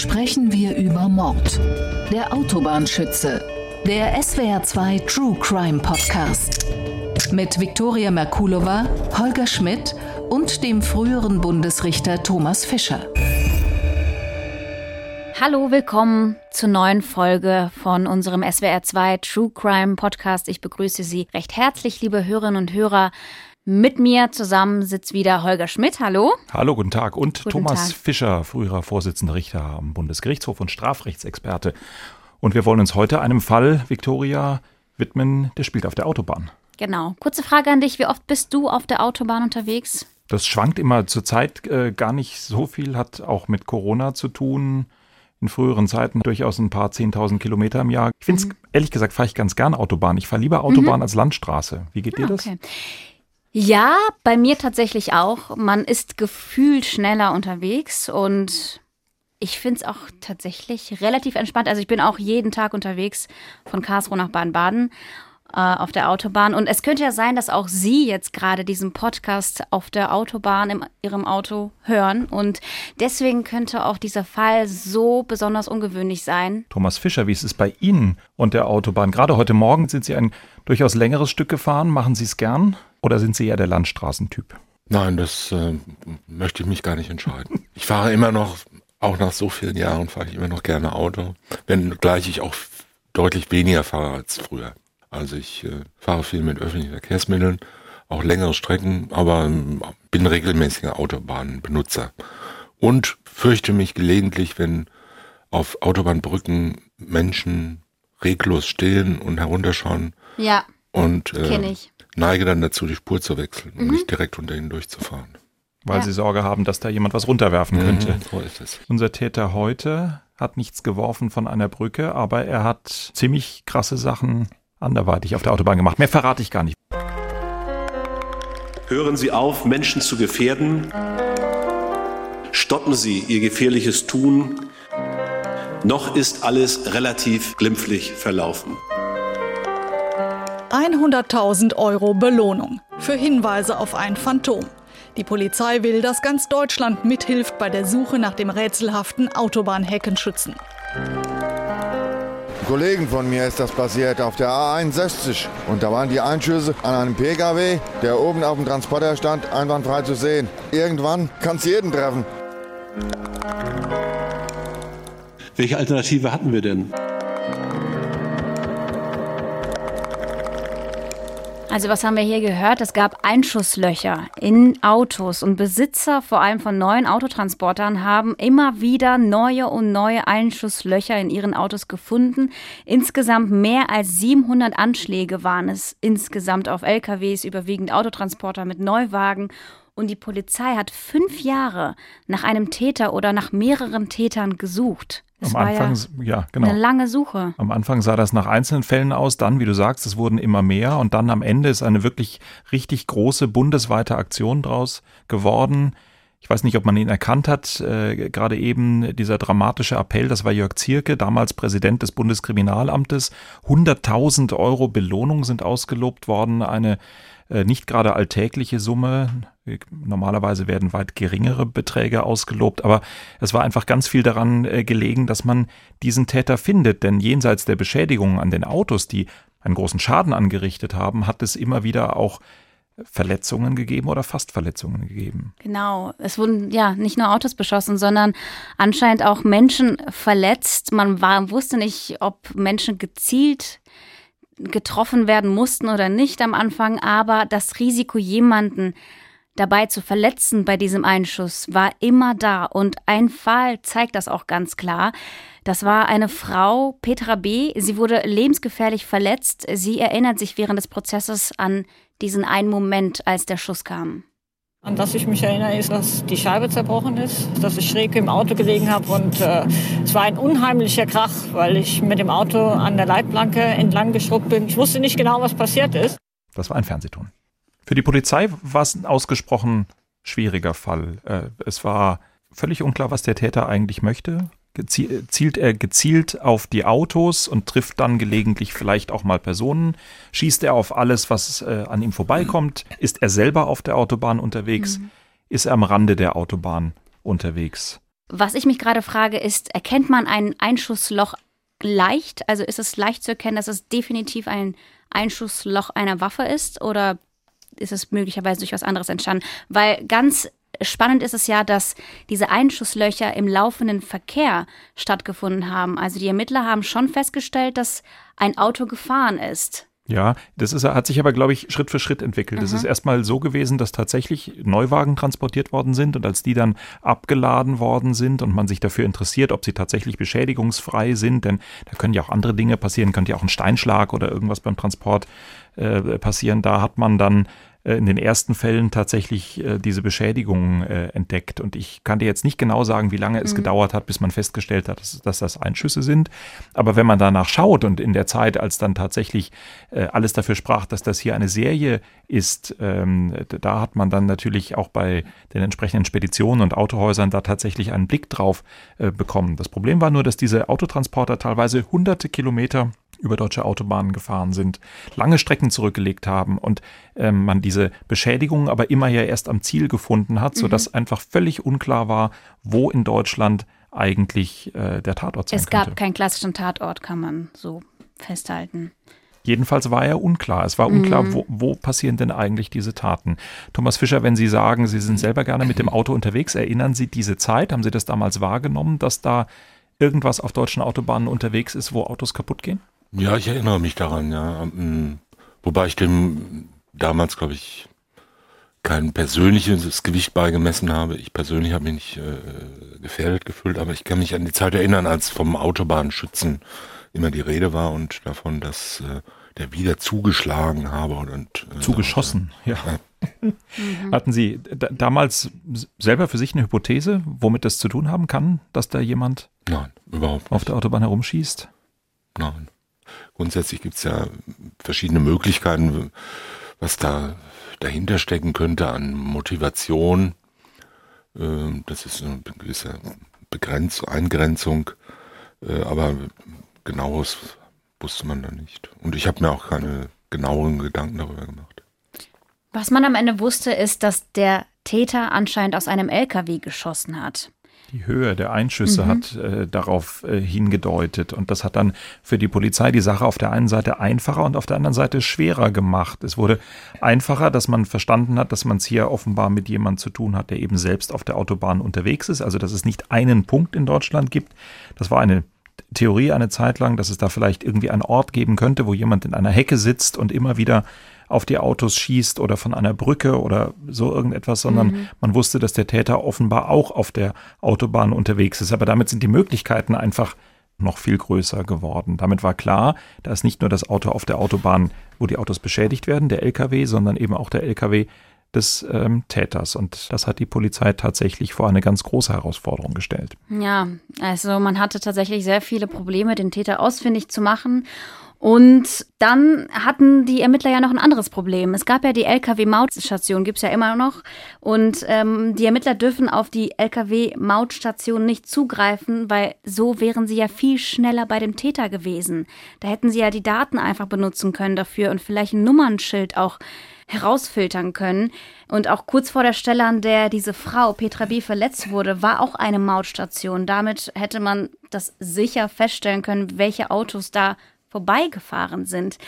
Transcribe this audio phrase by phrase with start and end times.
[0.00, 1.60] sprechen wir über Mord.
[2.10, 3.44] Der Autobahnschütze.
[3.86, 6.64] Der SWR2 True Crime Podcast.
[7.32, 8.86] Mit Viktoria Merkulova,
[9.18, 9.94] Holger Schmidt
[10.30, 13.12] und dem früheren Bundesrichter Thomas Fischer.
[15.38, 20.48] Hallo, willkommen zur neuen Folge von unserem SWR2 True Crime Podcast.
[20.48, 23.10] Ich begrüße Sie recht herzlich, liebe Hörerinnen und Hörer.
[23.66, 26.00] Mit mir zusammen sitzt wieder Holger Schmidt.
[26.00, 26.32] Hallo.
[26.52, 27.16] Hallo, guten Tag.
[27.16, 27.96] Und Guten Thomas Tag.
[27.98, 31.74] Fischer, früherer Vorsitzender Richter am Bundesgerichtshof und Strafrechtsexperte.
[32.40, 34.60] Und wir wollen uns heute einem Fall, Viktoria,
[34.96, 36.50] widmen, der spielt auf der Autobahn.
[36.78, 37.14] Genau.
[37.20, 37.98] Kurze Frage an dich.
[37.98, 40.06] Wie oft bist du auf der Autobahn unterwegs?
[40.28, 44.28] Das schwankt immer zur Zeit äh, gar nicht so viel, hat auch mit Corona zu
[44.28, 44.86] tun.
[45.42, 48.10] In früheren Zeiten durchaus ein paar 10.000 Kilometer im Jahr.
[48.20, 48.52] Ich finde es, Mhm.
[48.72, 50.16] ehrlich gesagt, fahre ich ganz gern Autobahn.
[50.16, 51.86] Ich fahre lieber Autobahn als Landstraße.
[51.92, 52.46] Wie geht dir das?
[52.46, 52.58] Okay.
[53.52, 55.56] Ja, bei mir tatsächlich auch.
[55.56, 58.80] Man ist gefühlt schneller unterwegs und
[59.40, 61.66] ich finde es auch tatsächlich relativ entspannt.
[61.66, 63.26] Also ich bin auch jeden Tag unterwegs
[63.64, 64.92] von Karlsruhe nach Baden-Baden
[65.56, 66.54] auf der Autobahn.
[66.54, 70.70] Und es könnte ja sein, dass auch Sie jetzt gerade diesen Podcast auf der Autobahn
[70.70, 72.26] in Ihrem Auto hören.
[72.26, 72.60] Und
[72.98, 76.64] deswegen könnte auch dieser Fall so besonders ungewöhnlich sein.
[76.70, 79.10] Thomas Fischer, wie ist es bei Ihnen und der Autobahn?
[79.10, 80.32] Gerade heute Morgen sind Sie ein
[80.64, 81.88] durchaus längeres Stück gefahren.
[81.88, 84.54] Machen Sie es gern oder sind Sie eher der Landstraßentyp?
[84.88, 85.74] Nein, das äh,
[86.26, 87.66] möchte ich mich gar nicht entscheiden.
[87.74, 88.58] Ich fahre immer noch,
[88.98, 91.34] auch nach so vielen Jahren, fahre ich immer noch gerne Auto,
[91.66, 92.54] wenngleich ich auch
[93.14, 94.74] deutlich weniger fahre als früher.
[95.10, 97.58] Also ich äh, fahre viel mit öffentlichen Verkehrsmitteln,
[98.08, 102.12] auch längere Strecken, aber ähm, bin regelmäßiger Autobahnbenutzer.
[102.78, 104.86] Und fürchte mich gelegentlich, wenn
[105.50, 107.82] auf Autobahnbrücken Menschen
[108.22, 111.74] reglos stehen und herunterschauen Ja, und äh,
[112.16, 115.36] neige dann dazu, die Spur zu wechseln und nicht direkt unter ihnen durchzufahren.
[115.84, 116.02] Weil Ja.
[116.04, 118.12] Sie Sorge haben, dass da jemand was runterwerfen könnte.
[118.12, 118.80] Mhm, so ist es.
[118.88, 124.48] Unser Täter heute hat nichts geworfen von einer Brücke, aber er hat ziemlich krasse Sachen
[124.80, 125.98] anderweitig auf der Autobahn gemacht.
[125.98, 126.74] Mehr verrate ich gar nicht.
[128.88, 130.92] Hören Sie auf, Menschen zu gefährden.
[132.50, 134.66] Stoppen Sie Ihr gefährliches Tun.
[135.84, 138.76] Noch ist alles relativ glimpflich verlaufen.
[140.70, 144.66] 100.000 Euro Belohnung für Hinweise auf ein Phantom.
[145.16, 150.54] Die Polizei will, dass ganz Deutschland mithilft bei der Suche nach dem rätselhaften Autobahnheckenschützen.
[152.70, 155.48] Kollegen von mir ist das passiert auf der A61.
[155.66, 160.02] Und da waren die Einschüsse an einem PKW, der oben auf dem Transporter stand, einwandfrei
[160.02, 160.48] zu sehen.
[160.70, 162.24] Irgendwann kann es jeden treffen.
[165.56, 166.92] Welche Alternative hatten wir denn?
[171.70, 172.80] Also was haben wir hier gehört?
[172.80, 179.18] Es gab Einschusslöcher in Autos und Besitzer vor allem von neuen Autotransportern haben immer wieder
[179.18, 182.50] neue und neue Einschusslöcher in ihren Autos gefunden.
[182.84, 189.46] Insgesamt mehr als 700 Anschläge waren es insgesamt auf LKWs, überwiegend Autotransporter mit Neuwagen.
[189.94, 191.94] Und die Polizei hat fünf Jahre
[192.26, 195.22] nach einem Täter oder nach mehreren Tätern gesucht.
[195.42, 196.68] Am Anfang, ja ja, genau.
[196.68, 197.54] eine lange Suche.
[197.56, 200.62] Am Anfang sah das nach einzelnen Fällen aus, dann, wie du sagst, es wurden immer
[200.62, 202.40] mehr und dann am Ende ist eine wirklich
[202.72, 205.94] richtig große bundesweite Aktion draus geworden.
[206.42, 210.42] Ich weiß nicht, ob man ihn erkannt hat, äh, gerade eben dieser dramatische Appell, das
[210.44, 213.30] war Jörg Zierke, damals Präsident des Bundeskriminalamtes.
[213.66, 216.98] 100.000 Euro Belohnung sind ausgelobt worden, eine
[217.50, 219.42] äh, nicht gerade alltägliche Summe.
[219.90, 223.02] Normalerweise werden weit geringere Beträge ausgelobt, aber
[223.40, 225.66] es war einfach ganz viel daran äh, gelegen, dass man
[226.02, 229.26] diesen Täter findet, denn jenseits der Beschädigungen an den Autos, die
[229.60, 232.40] einen großen Schaden angerichtet haben, hat es immer wieder auch
[233.04, 235.54] Verletzungen gegeben oder fast Verletzungen gegeben.
[235.58, 238.32] Genau, es wurden ja nicht nur Autos beschossen, sondern
[238.76, 240.92] anscheinend auch Menschen verletzt.
[240.92, 243.80] Man war, wusste nicht, ob Menschen gezielt
[244.56, 248.94] getroffen werden mussten oder nicht am Anfang, aber das Risiko, jemanden
[249.56, 252.64] dabei zu verletzen bei diesem Einschuss war immer da.
[252.64, 255.12] Und ein Fall zeigt das auch ganz klar.
[255.64, 257.72] Das war eine Frau, Petra B.
[257.76, 259.66] Sie wurde lebensgefährlich verletzt.
[259.72, 261.84] Sie erinnert sich während des Prozesses an
[262.22, 264.24] diesen einen Moment, als der Schuss kam.
[264.82, 268.30] An das ich mich erinnere, ist, dass die Scheibe zerbrochen ist, dass ich schräg im
[268.30, 269.66] Auto gelegen habe und äh,
[270.02, 274.48] es war ein unheimlicher Krach, weil ich mit dem Auto an der Leitplanke entlang geschrubbt
[274.48, 274.68] bin.
[274.68, 276.16] Ich wusste nicht genau, was passiert ist.
[276.54, 277.30] Das war ein Fernsehton.
[277.86, 279.86] Für die Polizei war es ein ausgesprochen
[280.22, 281.18] schwieriger Fall.
[281.24, 282.20] Äh, Es war
[282.50, 284.48] völlig unklar, was der Täter eigentlich möchte.
[284.76, 289.96] Gezi- Zielt er gezielt auf die Autos und trifft dann gelegentlich vielleicht auch mal Personen?
[290.32, 292.84] Schießt er auf alles, was äh, an ihm vorbeikommt?
[292.98, 295.00] Ist er selber auf der Autobahn unterwegs?
[295.48, 298.00] Ist er am Rande der Autobahn unterwegs?
[298.28, 301.34] Was ich mich gerade frage, ist, erkennt man ein Einschussloch
[301.82, 302.48] leicht?
[302.48, 304.76] Also ist es leicht zu erkennen, dass es definitiv ein
[305.10, 307.18] Einschussloch einer Waffe ist oder
[307.76, 309.44] ist es möglicherweise durch was anderes entstanden?
[309.68, 310.48] Weil ganz
[310.82, 311.94] spannend ist es ja, dass
[312.28, 314.66] diese Einschusslöcher im laufenden Verkehr
[314.96, 315.98] stattgefunden haben.
[315.98, 318.02] Also die Ermittler haben schon festgestellt, dass
[318.36, 319.86] ein Auto gefahren ist.
[320.10, 322.60] Ja, das ist, hat sich aber, glaube ich, Schritt für Schritt entwickelt.
[322.62, 326.74] Es ist erstmal so gewesen, dass tatsächlich Neuwagen transportiert worden sind und als die dann
[327.00, 331.96] abgeladen worden sind und man sich dafür interessiert, ob sie tatsächlich beschädigungsfrei sind, denn da
[331.96, 335.28] können ja auch andere Dinge passieren, könnte ja auch ein Steinschlag oder irgendwas beim Transport
[335.76, 336.60] äh, passieren.
[336.60, 337.46] Da hat man dann
[337.82, 341.60] in den ersten Fällen tatsächlich äh, diese Beschädigungen äh, entdeckt.
[341.60, 343.56] Und ich kann dir jetzt nicht genau sagen, wie lange es mhm.
[343.56, 346.28] gedauert hat, bis man festgestellt hat, dass, dass, das Einschüsse sind.
[346.74, 349.50] Aber wenn man danach schaut und in der Zeit, als dann tatsächlich
[349.90, 354.76] alles dafür sprach, dass das hier eine Serie ist, ähm, da hat man dann natürlich
[354.76, 355.24] auch bei
[355.54, 358.62] den entsprechenden Speditionen und Autohäusern da tatsächlich einen Blick drauf
[358.98, 359.56] bekommen.
[359.56, 364.80] Das Problem war nur, dass diese Autotransporter teilweise hunderte Kilometer über deutsche Autobahnen gefahren sind,
[365.16, 366.82] lange Strecken zurückgelegt haben und
[367.16, 370.96] ähm, man diese Beschädigungen aber immer ja erst am Ziel gefunden hat, sodass mhm.
[370.96, 372.30] einfach völlig unklar war,
[372.62, 375.96] wo in Deutschland eigentlich äh, der Tatort sein Es gab könnte.
[375.96, 377.82] keinen klassischen Tatort, kann man so
[378.16, 378.92] festhalten.
[379.42, 380.64] Jedenfalls war er unklar.
[380.64, 381.32] Es war unklar, mhm.
[381.32, 383.36] wo, wo, passieren denn eigentlich diese Taten.
[383.72, 387.06] Thomas Fischer, wenn Sie sagen, Sie sind selber gerne mit dem Auto unterwegs, erinnern Sie
[387.06, 387.72] diese Zeit?
[387.72, 389.46] Haben Sie das damals wahrgenommen, dass da
[389.98, 392.80] irgendwas auf deutschen Autobahnen unterwegs ist, wo Autos kaputt gehen?
[393.12, 394.62] Ja, ich erinnere mich daran, ja.
[394.62, 395.18] Ähm,
[395.62, 397.88] wobei ich dem damals, glaube ich,
[398.82, 401.16] kein persönliches Gewicht beigemessen habe.
[401.16, 404.74] Ich persönlich habe mich nicht äh, gefährdet gefühlt, aber ich kann mich an die Zeit
[404.74, 406.60] erinnern, als vom Autobahnschützen
[407.12, 409.20] immer die Rede war und davon, dass äh,
[409.58, 412.76] der wieder zugeschlagen habe und äh, zugeschossen, ja.
[412.86, 413.52] ja.
[414.12, 414.60] Hatten Sie
[414.90, 415.50] damals
[415.98, 419.92] selber für sich eine Hypothese, womit das zu tun haben kann, dass da jemand Nein,
[420.10, 421.68] überhaupt auf der Autobahn herumschießt?
[422.38, 422.68] Nein.
[423.34, 424.26] Grundsätzlich gibt es ja
[424.78, 426.12] verschiedene Möglichkeiten,
[426.78, 427.36] was da
[427.80, 430.34] dahinter stecken könnte an Motivation.
[431.38, 432.98] Ähm, das ist eine gewisse
[433.50, 434.90] Begrenzung, Eingrenzung,
[435.66, 436.14] äh, aber
[436.84, 437.36] genaues
[437.98, 438.90] wusste man da nicht.
[439.02, 441.82] Und ich habe mir auch keine genaueren Gedanken darüber gemacht.
[442.72, 447.50] Was man am Ende wusste, ist, dass der Täter anscheinend aus einem LKW geschossen hat.
[447.92, 449.08] Die Höhe der Einschüsse mhm.
[449.08, 451.32] hat äh, darauf äh, hingedeutet.
[451.32, 451.92] Und das hat dann
[452.22, 455.20] für die Polizei die Sache auf der einen Seite einfacher und auf der anderen Seite
[455.20, 456.22] schwerer gemacht.
[456.22, 456.60] Es wurde
[457.00, 460.50] einfacher, dass man verstanden hat, dass man es hier offenbar mit jemandem zu tun hat,
[460.50, 462.42] der eben selbst auf der Autobahn unterwegs ist.
[462.42, 464.54] Also, dass es nicht einen Punkt in Deutschland gibt.
[464.96, 465.42] Das war eine
[465.94, 469.24] Theorie eine Zeit lang, dass es da vielleicht irgendwie einen Ort geben könnte, wo jemand
[469.24, 470.84] in einer Hecke sitzt und immer wieder
[471.30, 475.08] auf die Autos schießt oder von einer Brücke oder so irgendetwas, sondern mhm.
[475.20, 478.72] man wusste, dass der Täter offenbar auch auf der Autobahn unterwegs ist.
[478.72, 480.36] Aber damit sind die Möglichkeiten einfach
[480.78, 482.16] noch viel größer geworden.
[482.16, 485.58] Damit war klar, da ist nicht nur das Auto auf der Autobahn, wo die Autos
[485.58, 488.06] beschädigt werden, der LKW, sondern eben auch der LKW
[488.54, 489.76] des ähm, Täters.
[489.76, 493.34] Und das hat die Polizei tatsächlich vor eine ganz große Herausforderung gestellt.
[493.48, 493.86] Ja,
[494.20, 497.86] also man hatte tatsächlich sehr viele Probleme, den Täter ausfindig zu machen.
[498.40, 501.74] Und dann hatten die Ermittler ja noch ein anderes Problem.
[501.74, 504.22] Es gab ja die Lkw-Mautstation, gibt's ja immer noch.
[504.60, 510.48] Und ähm, die Ermittler dürfen auf die Lkw-Mautstation nicht zugreifen, weil so wären sie ja
[510.48, 512.46] viel schneller bei dem Täter gewesen.
[512.80, 516.58] Da hätten sie ja die Daten einfach benutzen können dafür und vielleicht ein Nummernschild auch
[517.08, 518.32] herausfiltern können.
[518.68, 521.42] Und auch kurz vor der Stelle, an der diese Frau Petra B.
[521.42, 523.66] verletzt wurde, war auch eine Mautstation.
[523.66, 527.58] Damit hätte man das sicher feststellen können, welche Autos da
[527.90, 529.18] vorbeigefahren sind.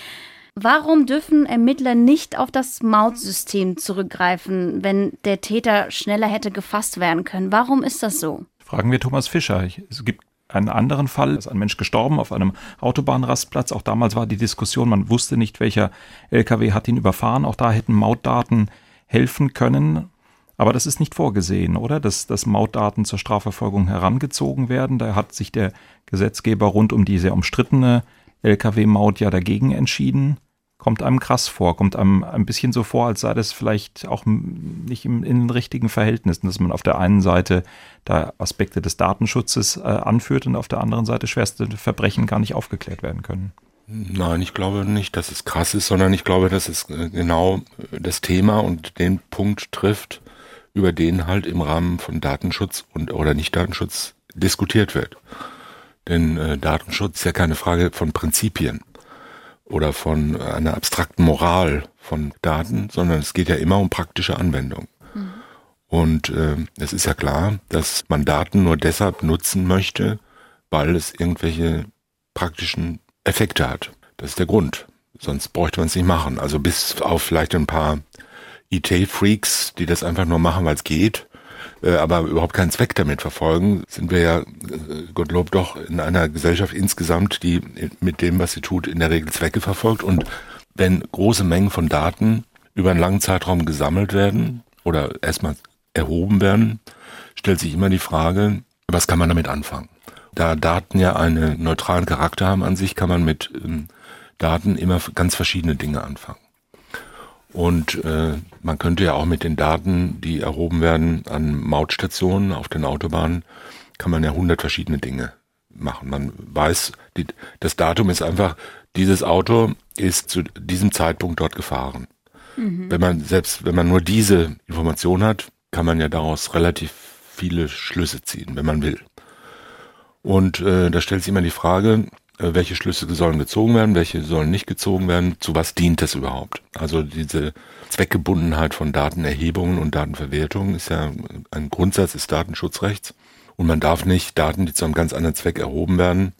[0.54, 7.24] Warum dürfen Ermittler nicht auf das Mautsystem zurückgreifen, wenn der Täter schneller hätte gefasst werden
[7.24, 7.52] können?
[7.52, 8.44] Warum ist das so?
[8.58, 9.66] Fragen wir Thomas Fischer.
[9.88, 13.72] Es gibt einen anderen Fall, ist ein Mensch gestorben auf einem Autobahnrastplatz.
[13.72, 15.90] Auch damals war die Diskussion, man wusste nicht, welcher
[16.30, 17.46] LKW hat ihn überfahren.
[17.46, 18.70] Auch da hätten Mautdaten
[19.06, 20.10] helfen können.
[20.58, 21.98] Aber das ist nicht vorgesehen, oder?
[21.98, 24.98] Dass, dass Mautdaten zur Strafverfolgung herangezogen werden.
[24.98, 25.72] Da hat sich der
[26.06, 28.02] Gesetzgeber rund um die sehr umstrittene
[28.42, 30.38] Lkw-Maut ja dagegen entschieden.
[30.78, 34.24] Kommt einem krass vor, kommt einem ein bisschen so vor, als sei das vielleicht auch
[34.26, 37.62] nicht im, in den richtigen Verhältnissen, dass man auf der einen Seite
[38.04, 42.54] da Aspekte des Datenschutzes äh, anführt und auf der anderen Seite schwerste Verbrechen gar nicht
[42.54, 43.52] aufgeklärt werden können.
[43.86, 47.60] Nein, ich glaube nicht, dass es krass ist, sondern ich glaube, dass es äh, genau
[47.92, 50.20] äh, das Thema und den Punkt trifft,
[50.74, 55.16] über den halt im Rahmen von Datenschutz und oder nicht Datenschutz diskutiert wird.
[56.08, 58.80] Denn äh, Datenschutz ist ja keine Frage von Prinzipien
[59.64, 64.88] oder von einer abstrakten Moral von Daten, sondern es geht ja immer um praktische Anwendung.
[65.14, 65.32] Mhm.
[65.86, 70.18] Und äh, es ist ja klar, dass man Daten nur deshalb nutzen möchte,
[70.70, 71.84] weil es irgendwelche
[72.34, 73.92] praktischen Effekte hat.
[74.16, 74.86] Das ist der Grund.
[75.18, 76.38] Sonst bräuchte man es nicht machen.
[76.38, 78.00] Also bis auf vielleicht ein paar
[78.70, 81.28] IT-Freaks, die das einfach nur machen, weil es geht,
[81.82, 84.44] äh, aber überhaupt keinen Zweck damit verfolgen, sind wir ja, äh,
[85.14, 87.60] Gottlob, doch in einer Gesellschaft insgesamt, die
[88.00, 90.02] mit dem, was sie tut, in der Regel Zwecke verfolgt.
[90.02, 90.24] Und
[90.74, 95.56] wenn große Mengen von Daten über einen langen Zeitraum gesammelt werden oder erstmal
[95.94, 96.80] erhoben werden,
[97.34, 99.88] stellt sich immer die Frage, was kann man damit anfangen?
[100.34, 103.88] Da Daten ja einen neutralen Charakter haben an sich, kann man mit ähm,
[104.38, 106.38] Daten immer ganz verschiedene Dinge anfangen.
[107.52, 112.68] Und äh, man könnte ja auch mit den Daten, die erhoben werden an Mautstationen auf
[112.68, 113.44] den Autobahnen,
[113.98, 115.32] kann man ja hundert verschiedene Dinge
[115.68, 116.08] machen.
[116.08, 117.26] Man weiß, die,
[117.60, 118.56] das Datum ist einfach,
[118.96, 122.06] dieses Auto ist zu diesem Zeitpunkt dort gefahren.
[122.56, 122.90] Mhm.
[122.90, 126.92] Wenn man selbst, wenn man nur diese Information hat, kann man ja daraus relativ
[127.34, 129.00] viele Schlüsse ziehen, wenn man will.
[130.22, 132.06] Und äh, da stellt sich immer die Frage,
[132.42, 136.62] welche Schlüsse sollen gezogen werden, welche sollen nicht gezogen werden, zu was dient das überhaupt?
[136.74, 137.52] Also diese
[137.88, 141.12] Zweckgebundenheit von Datenerhebungen und Datenverwertungen ist ja
[141.50, 143.14] ein Grundsatz des Datenschutzrechts.
[143.56, 146.32] Und man darf nicht Daten, die zu einem ganz anderen Zweck erhoben werden,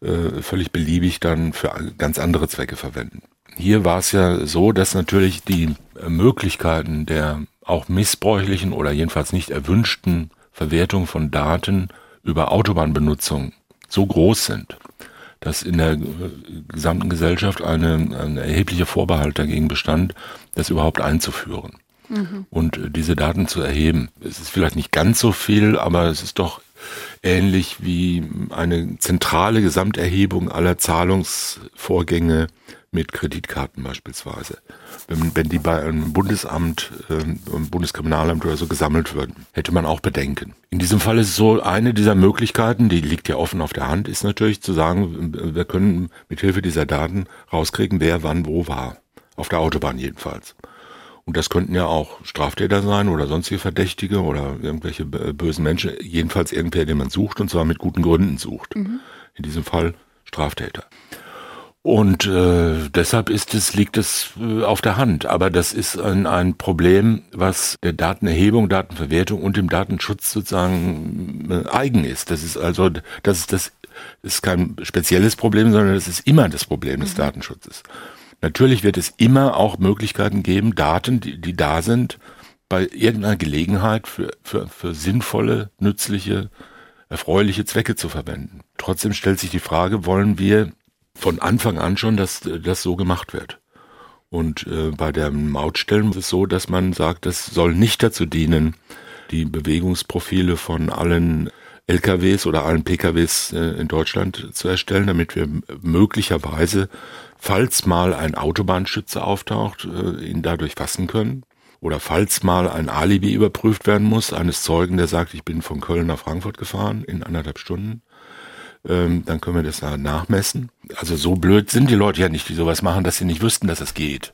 [0.00, 3.22] äh, völlig beliebig dann für ganz andere Zwecke verwenden.
[3.56, 5.74] Hier war es ja so, dass natürlich die
[6.06, 11.88] Möglichkeiten der auch missbräuchlichen oder jedenfalls nicht erwünschten Verwertung von Daten
[12.22, 13.52] über Autobahnbenutzung
[13.88, 14.76] so groß sind,
[15.40, 15.98] dass in der
[16.68, 20.14] gesamten Gesellschaft eine, ein erheblicher Vorbehalt dagegen bestand,
[20.54, 21.74] das überhaupt einzuführen
[22.08, 22.46] mhm.
[22.50, 24.08] und diese Daten zu erheben.
[24.20, 26.60] Es ist vielleicht nicht ganz so viel, aber es ist doch
[27.22, 32.48] ähnlich wie eine zentrale Gesamterhebung aller Zahlungsvorgänge
[32.90, 34.58] mit Kreditkarten beispielsweise.
[35.08, 40.00] Wenn, wenn die bei einem Bundesamt, äh, Bundeskriminalamt oder so gesammelt würden, hätte man auch
[40.00, 40.54] Bedenken.
[40.70, 43.88] In diesem Fall ist es so, eine dieser Möglichkeiten, die liegt ja offen auf der
[43.88, 48.66] Hand, ist natürlich zu sagen, wir können mit Hilfe dieser Daten rauskriegen, wer wann wo
[48.66, 48.96] war.
[49.36, 50.56] Auf der Autobahn jedenfalls.
[51.26, 55.92] Und das könnten ja auch Straftäter sein oder sonstige Verdächtige oder irgendwelche bösen Menschen.
[56.00, 58.76] Jedenfalls irgendwer, den man sucht und zwar mit guten Gründen sucht.
[58.76, 59.00] Mhm.
[59.34, 60.84] In diesem Fall Straftäter.
[61.86, 65.26] Und äh, deshalb ist es, liegt es äh, auf der Hand.
[65.26, 71.68] Aber das ist ein, ein Problem, was der Datenerhebung, Datenverwertung und dem Datenschutz sozusagen äh,
[71.70, 72.32] eigen ist.
[72.32, 72.90] Das ist also,
[73.22, 73.72] das ist das
[74.24, 77.18] ist kein spezielles Problem, sondern das ist immer das Problem des mhm.
[77.18, 77.84] Datenschutzes.
[78.42, 82.18] Natürlich wird es immer auch Möglichkeiten geben, Daten, die, die da sind,
[82.68, 86.50] bei irgendeiner Gelegenheit für, für, für sinnvolle, nützliche,
[87.08, 88.62] erfreuliche Zwecke zu verwenden.
[88.76, 90.72] Trotzdem stellt sich die Frage, wollen wir
[91.16, 93.60] von Anfang an schon, dass das so gemacht wird?
[94.28, 98.26] Und äh, bei der Mautstellen ist es so, dass man sagt, das soll nicht dazu
[98.26, 98.76] dienen,
[99.30, 101.50] die Bewegungsprofile von allen
[101.86, 105.48] LKWs oder allen PKWs äh, in Deutschland zu erstellen, damit wir
[105.80, 106.88] möglicherweise
[107.38, 111.44] falls mal ein Autobahnschütze auftaucht, äh, ihn dadurch fassen können.
[111.80, 115.80] Oder falls mal ein Alibi überprüft werden muss, eines Zeugen, der sagt, ich bin von
[115.80, 118.02] Köln nach Frankfurt gefahren in anderthalb Stunden,
[118.88, 120.70] ähm, dann können wir das nachmessen.
[120.96, 123.66] Also so blöd sind die Leute ja nicht, die sowas machen, dass sie nicht wüssten,
[123.66, 124.32] dass es geht.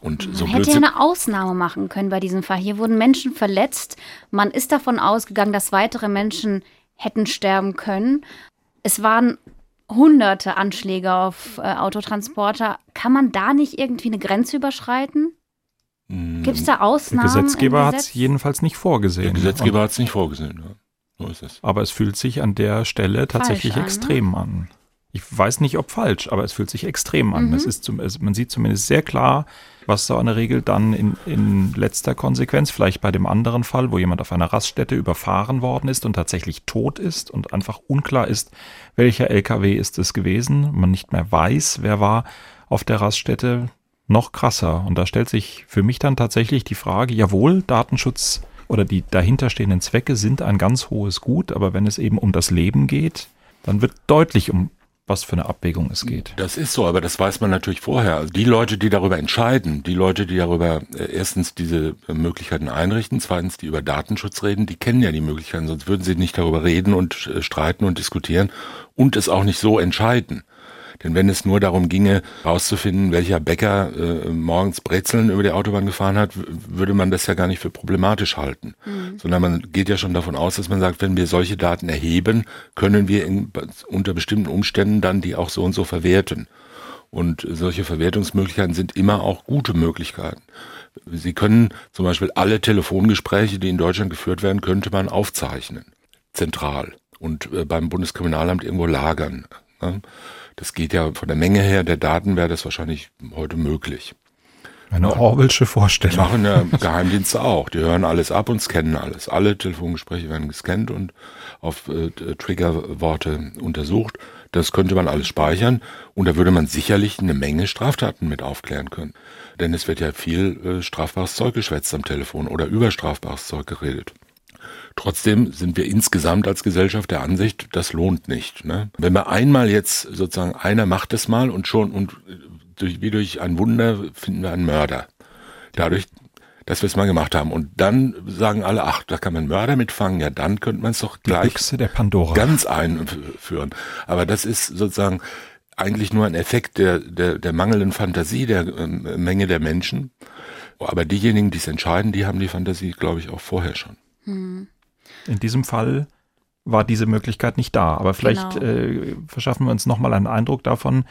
[0.00, 2.58] Und man so hätte ja eine Ausnahme machen können bei diesem Fall.
[2.58, 3.96] Hier wurden Menschen verletzt.
[4.30, 6.62] Man ist davon ausgegangen, dass weitere Menschen
[6.94, 8.24] hätten sterben können.
[8.82, 9.38] Es waren
[9.90, 12.78] hunderte Anschläge auf äh, Autotransporter.
[12.94, 15.32] Kann man da nicht irgendwie eine Grenze überschreiten?
[16.08, 16.42] Hm.
[16.42, 17.28] Gibt es da Ausnahmen?
[17.32, 19.24] Der Gesetzgeber hat es jedenfalls nicht vorgesehen.
[19.24, 20.62] Der Gesetzgeber hat es nicht vorgesehen.
[20.64, 20.74] Ja.
[21.18, 21.58] So ist es.
[21.62, 24.36] Aber es fühlt sich an der Stelle tatsächlich an, extrem ne?
[24.36, 24.68] an.
[25.10, 27.48] Ich weiß nicht, ob falsch, aber es fühlt sich extrem an.
[27.48, 27.54] Mhm.
[27.54, 29.46] Es ist zum, es, man sieht zumindest sehr klar,
[29.86, 33.98] was so eine Regel dann in, in letzter Konsequenz, vielleicht bei dem anderen Fall, wo
[33.98, 38.52] jemand auf einer Raststätte überfahren worden ist und tatsächlich tot ist und einfach unklar ist,
[38.96, 42.24] welcher LKW ist es gewesen, man nicht mehr weiß, wer war
[42.68, 43.70] auf der Raststätte,
[44.08, 44.84] noch krasser.
[44.86, 49.80] Und da stellt sich für mich dann tatsächlich die Frage, jawohl, Datenschutz oder die dahinterstehenden
[49.80, 53.28] Zwecke sind ein ganz hohes Gut, aber wenn es eben um das Leben geht,
[53.64, 54.70] dann wird deutlich, um
[55.08, 56.34] was für eine Abwägung es geht.
[56.36, 58.16] Das ist so, aber das weiß man natürlich vorher.
[58.16, 62.68] Also die Leute, die darüber entscheiden, die Leute, die darüber äh, erstens diese äh, Möglichkeiten
[62.68, 66.36] einrichten, zweitens die über Datenschutz reden, die kennen ja die Möglichkeiten, sonst würden sie nicht
[66.36, 68.52] darüber reden und äh, streiten und diskutieren
[68.94, 70.44] und es auch nicht so entscheiden.
[71.02, 75.86] Denn wenn es nur darum ginge, herauszufinden, welcher Bäcker äh, morgens Brezeln über die Autobahn
[75.86, 78.74] gefahren hat, würde man das ja gar nicht für problematisch halten.
[78.84, 79.18] Mhm.
[79.18, 82.44] Sondern man geht ja schon davon aus, dass man sagt, wenn wir solche Daten erheben,
[82.74, 83.52] können wir in,
[83.86, 86.48] unter bestimmten Umständen dann die auch so und so verwerten.
[87.10, 90.42] Und solche Verwertungsmöglichkeiten sind immer auch gute Möglichkeiten.
[91.06, 95.86] Sie können zum Beispiel alle Telefongespräche, die in Deutschland geführt werden, könnte man aufzeichnen.
[96.32, 96.94] Zentral.
[97.18, 99.46] Und äh, beim Bundeskriminalamt irgendwo lagern.
[100.58, 104.16] Das geht ja von der Menge her der Daten wäre das wahrscheinlich heute möglich.
[104.90, 106.16] Eine Orwellsche Vorstellung.
[106.16, 107.68] Machen ja Geheimdienste auch.
[107.68, 109.28] Die hören alles ab und scannen alles.
[109.28, 111.12] Alle Telefongespräche werden gescannt und
[111.60, 114.18] auf äh, Triggerworte untersucht.
[114.50, 115.80] Das könnte man alles speichern
[116.14, 119.12] und da würde man sicherlich eine Menge Straftaten mit aufklären können.
[119.60, 123.66] Denn es wird ja viel äh, strafbares Zeug geschwätzt am Telefon oder über strafbares Zeug
[123.66, 124.12] geredet.
[124.96, 128.64] Trotzdem sind wir insgesamt als Gesellschaft der Ansicht, das lohnt nicht.
[128.64, 128.90] Ne?
[128.98, 132.16] Wenn wir einmal jetzt sozusagen, einer macht es mal und schon und
[132.76, 135.06] durch, wie durch ein Wunder finden wir einen Mörder.
[135.72, 136.06] Dadurch,
[136.66, 137.50] dass wir es mal gemacht haben.
[137.50, 140.98] Und dann sagen alle, ach, da kann man Mörder mitfangen, ja, dann könnte man es
[140.98, 141.54] doch gleich
[142.34, 143.70] ganz einführen.
[144.06, 145.20] Aber das ist sozusagen
[145.76, 150.10] eigentlich nur ein Effekt der, der, der mangelnden Fantasie der äh, Menge der Menschen.
[150.78, 153.96] Aber diejenigen, die es entscheiden, die haben die Fantasie, glaube ich, auch vorher schon.
[154.24, 154.68] Hm.
[155.26, 156.06] In diesem Fall
[156.64, 157.96] war diese Möglichkeit nicht da.
[157.96, 158.66] Aber vielleicht genau.
[158.66, 161.04] äh, verschaffen wir uns nochmal einen Eindruck davon,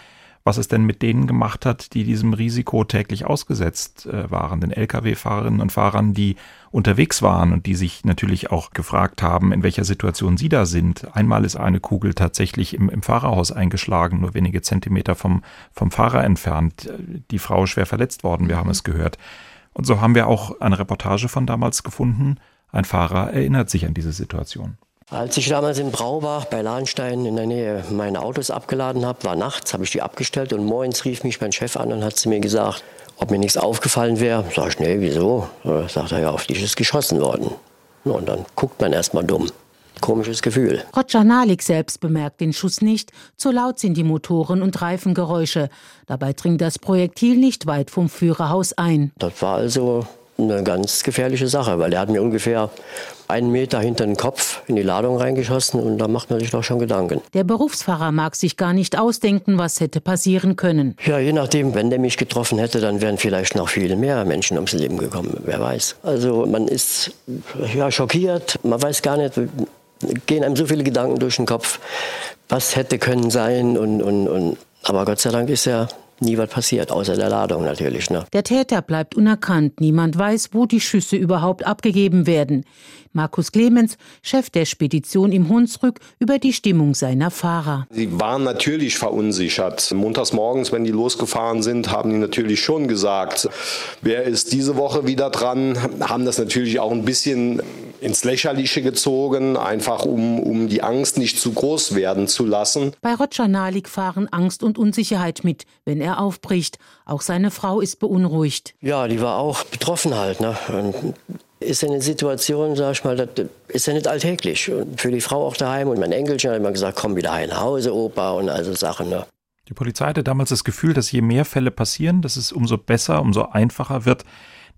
[0.43, 4.71] was es denn mit denen gemacht hat, die diesem Risiko täglich ausgesetzt äh, waren, den
[4.71, 6.37] Lkw-Fahrerinnen und Fahrern, die
[6.71, 11.13] unterwegs waren und die sich natürlich auch gefragt haben, in welcher Situation sie da sind.
[11.13, 16.23] Einmal ist eine Kugel tatsächlich im, im Fahrerhaus eingeschlagen, nur wenige Zentimeter vom, vom Fahrer
[16.23, 16.89] entfernt.
[17.29, 19.17] Die Frau schwer verletzt worden, wir haben es gehört.
[19.73, 22.37] Und so haben wir auch eine Reportage von damals gefunden.
[22.77, 24.77] Ein Fahrer erinnert sich an diese Situation.
[25.09, 29.35] Als ich damals in Braubach bei Lahnstein in der Nähe meine Autos abgeladen habe, war
[29.35, 32.29] nachts, habe ich die abgestellt und morgens rief mich mein Chef an und hat zu
[32.29, 32.83] mir gesagt,
[33.17, 34.45] ob mir nichts aufgefallen wäre.
[34.55, 35.49] Sag ich, nee, wieso?
[35.87, 37.49] Sagt er, ja, auf dich ist geschossen worden.
[38.03, 39.49] Und dann guckt man erst mal dumm.
[39.99, 40.83] Komisches Gefühl.
[40.95, 43.11] Roger Nalik selbst bemerkt den Schuss nicht.
[43.37, 45.69] Zu laut sind die Motoren- und Reifengeräusche.
[46.05, 49.13] Dabei dringt das Projektil nicht weit vom Führerhaus ein.
[49.17, 50.05] Das war also
[50.37, 52.69] eine ganz gefährliche Sache, weil er hat mir ungefähr
[53.27, 56.63] einen Meter hinter den Kopf in die Ladung reingeschossen und da macht man sich doch
[56.63, 57.21] schon Gedanken.
[57.33, 60.95] Der Berufsfahrer mag sich gar nicht ausdenken, was hätte passieren können.
[61.05, 64.57] Ja, je nachdem, wenn der mich getroffen hätte, dann wären vielleicht noch viel mehr Menschen
[64.57, 65.97] ums Leben gekommen, wer weiß.
[66.03, 67.11] Also man ist
[67.73, 69.33] ja schockiert, man weiß gar nicht,
[70.25, 71.79] gehen einem so viele Gedanken durch den Kopf,
[72.49, 75.89] was hätte können sein und, und, und aber Gott sei Dank ist er
[76.21, 78.09] nie was passiert, außer der Ladung natürlich.
[78.09, 78.25] Ne?
[78.33, 79.79] Der Täter bleibt unerkannt.
[79.79, 82.65] Niemand weiß, wo die Schüsse überhaupt abgegeben werden.
[83.17, 87.87] Markus Clemens, Chef der Spedition im Hunsrück, über die Stimmung seiner Fahrer.
[87.89, 89.91] Sie waren natürlich verunsichert.
[89.91, 93.49] Montags morgens, wenn die losgefahren sind, haben die natürlich schon gesagt,
[94.03, 97.63] wer ist diese Woche wieder dran, haben das natürlich auch ein bisschen
[98.01, 102.91] ins Lächerliche gezogen, einfach um, um die Angst nicht zu groß werden zu lassen.
[103.01, 106.77] Bei Roger Nalik fahren Angst und Unsicherheit mit, wenn er aufbricht.
[107.05, 108.75] Auch seine Frau ist beunruhigt.
[108.81, 110.39] Ja, die war auch betroffen halt.
[110.39, 110.55] Ne?
[111.59, 114.71] Ist eine Situation, sag ich mal, das ist ja nicht alltäglich.
[114.71, 115.87] Und für die Frau auch daheim.
[115.89, 119.09] Und mein Enkelchen hat immer gesagt, komm wieder nach Hause, Opa und also Sachen.
[119.09, 119.25] Ne?
[119.67, 123.21] Die Polizei hatte damals das Gefühl, dass je mehr Fälle passieren, dass es umso besser,
[123.21, 124.23] umso einfacher wird,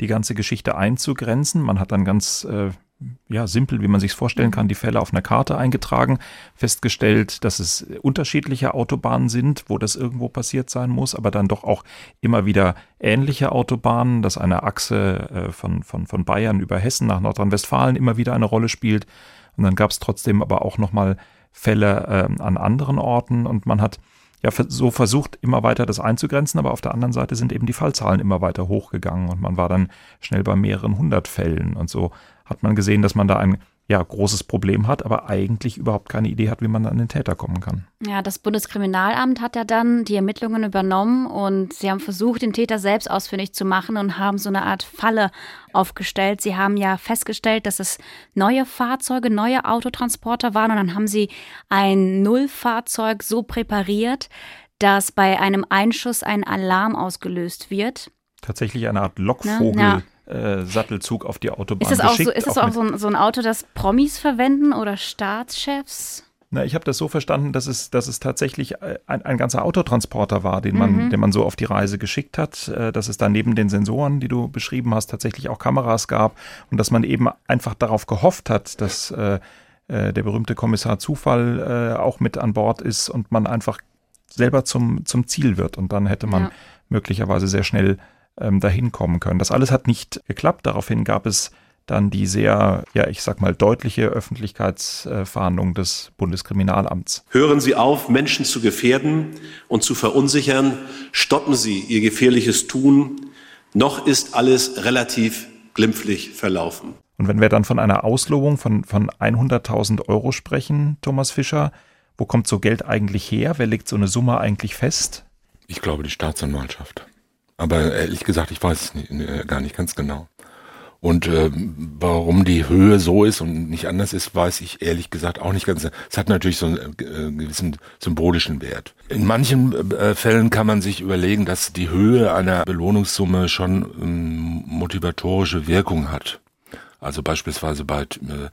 [0.01, 1.61] die ganze Geschichte einzugrenzen.
[1.61, 2.69] Man hat dann ganz äh,
[3.29, 6.19] ja, simpel, wie man sich vorstellen kann, die Fälle auf einer Karte eingetragen,
[6.55, 11.63] festgestellt, dass es unterschiedliche Autobahnen sind, wo das irgendwo passiert sein muss, aber dann doch
[11.63, 11.83] auch
[12.19, 17.21] immer wieder ähnliche Autobahnen, dass eine Achse äh, von, von, von Bayern über Hessen nach
[17.21, 19.07] Nordrhein-Westfalen immer wieder eine Rolle spielt.
[19.55, 21.17] Und dann gab es trotzdem aber auch nochmal
[21.51, 23.99] Fälle äh, an anderen Orten und man hat
[24.41, 27.73] ja so versucht, immer weiter das einzugrenzen, aber auf der anderen Seite sind eben die
[27.73, 29.89] Fallzahlen immer weiter hochgegangen und man war dann
[30.21, 32.11] schnell bei mehreren hundert Fällen und so
[32.49, 33.59] hat man gesehen, dass man da ein
[33.89, 37.33] ja, großes Problem hat, aber eigentlich überhaupt keine Idee hat, wie man an den Täter
[37.33, 37.87] kommen kann.
[38.05, 42.77] Ja, das Bundeskriminalamt hat ja dann die Ermittlungen übernommen und sie haben versucht, den Täter
[42.77, 45.31] selbst ausfindig zu machen und haben so eine Art Falle
[45.73, 46.39] aufgestellt.
[46.39, 47.97] Sie haben ja festgestellt, dass es
[48.35, 51.29] neue Fahrzeuge, neue Autotransporter waren und dann haben sie
[51.69, 54.29] ein Nullfahrzeug so präpariert,
[54.77, 58.11] dass bei einem Einschuss ein Alarm ausgelöst wird.
[58.41, 59.81] Tatsächlich eine Art Lockvogel.
[59.81, 62.29] Ja, ja äh, Sattelzug auf die Autobahn ist das auch geschickt.
[62.29, 66.23] So, ist das auch, auch so, ein, so ein Auto, das Promis verwenden oder Staatschefs?
[66.51, 69.63] Na, ich habe das so verstanden, dass es, dass es tatsächlich äh, ein, ein ganzer
[69.63, 71.09] Autotransporter war, den man, mhm.
[71.11, 74.19] den man so auf die Reise geschickt hat, äh, dass es da neben den Sensoren,
[74.19, 76.35] die du beschrieben hast, tatsächlich auch Kameras gab
[76.71, 79.39] und dass man eben einfach darauf gehofft hat, dass äh,
[79.87, 83.79] der berühmte Kommissar Zufall äh, auch mit an Bord ist und man einfach
[84.29, 85.79] selber zum, zum Ziel wird.
[85.79, 86.51] Und dann hätte man ja.
[86.89, 87.97] möglicherweise sehr schnell
[88.39, 89.39] ähm, dahin kommen können.
[89.39, 90.65] Das alles hat nicht geklappt.
[90.65, 91.51] Daraufhin gab es
[91.85, 97.23] dann die sehr, ja, ich sag mal, deutliche Öffentlichkeitsfahndung des Bundeskriminalamts.
[97.29, 99.31] Hören Sie auf, Menschen zu gefährden
[99.67, 100.77] und zu verunsichern.
[101.11, 103.31] Stoppen Sie Ihr gefährliches Tun.
[103.73, 106.95] Noch ist alles relativ glimpflich verlaufen.
[107.17, 111.71] Und wenn wir dann von einer Auslobung von, von 100.000 Euro sprechen, Thomas Fischer,
[112.17, 113.55] wo kommt so Geld eigentlich her?
[113.57, 115.25] Wer legt so eine Summe eigentlich fest?
[115.67, 117.05] Ich glaube, die Staatsanwaltschaft.
[117.59, 120.27] Aber ehrlich gesagt, ich weiß es nicht, äh, gar nicht ganz genau.
[121.01, 125.39] Und äh, warum die Höhe so ist und nicht anders ist, weiß ich ehrlich gesagt
[125.39, 125.87] auch nicht ganz.
[126.09, 128.93] Es hat natürlich so einen äh, gewissen symbolischen Wert.
[129.07, 134.63] In manchen äh, Fällen kann man sich überlegen, dass die Höhe einer Belohnungssumme schon ähm,
[134.65, 136.41] motivatorische Wirkung hat.
[136.99, 138.49] Also beispielsweise bei, äh,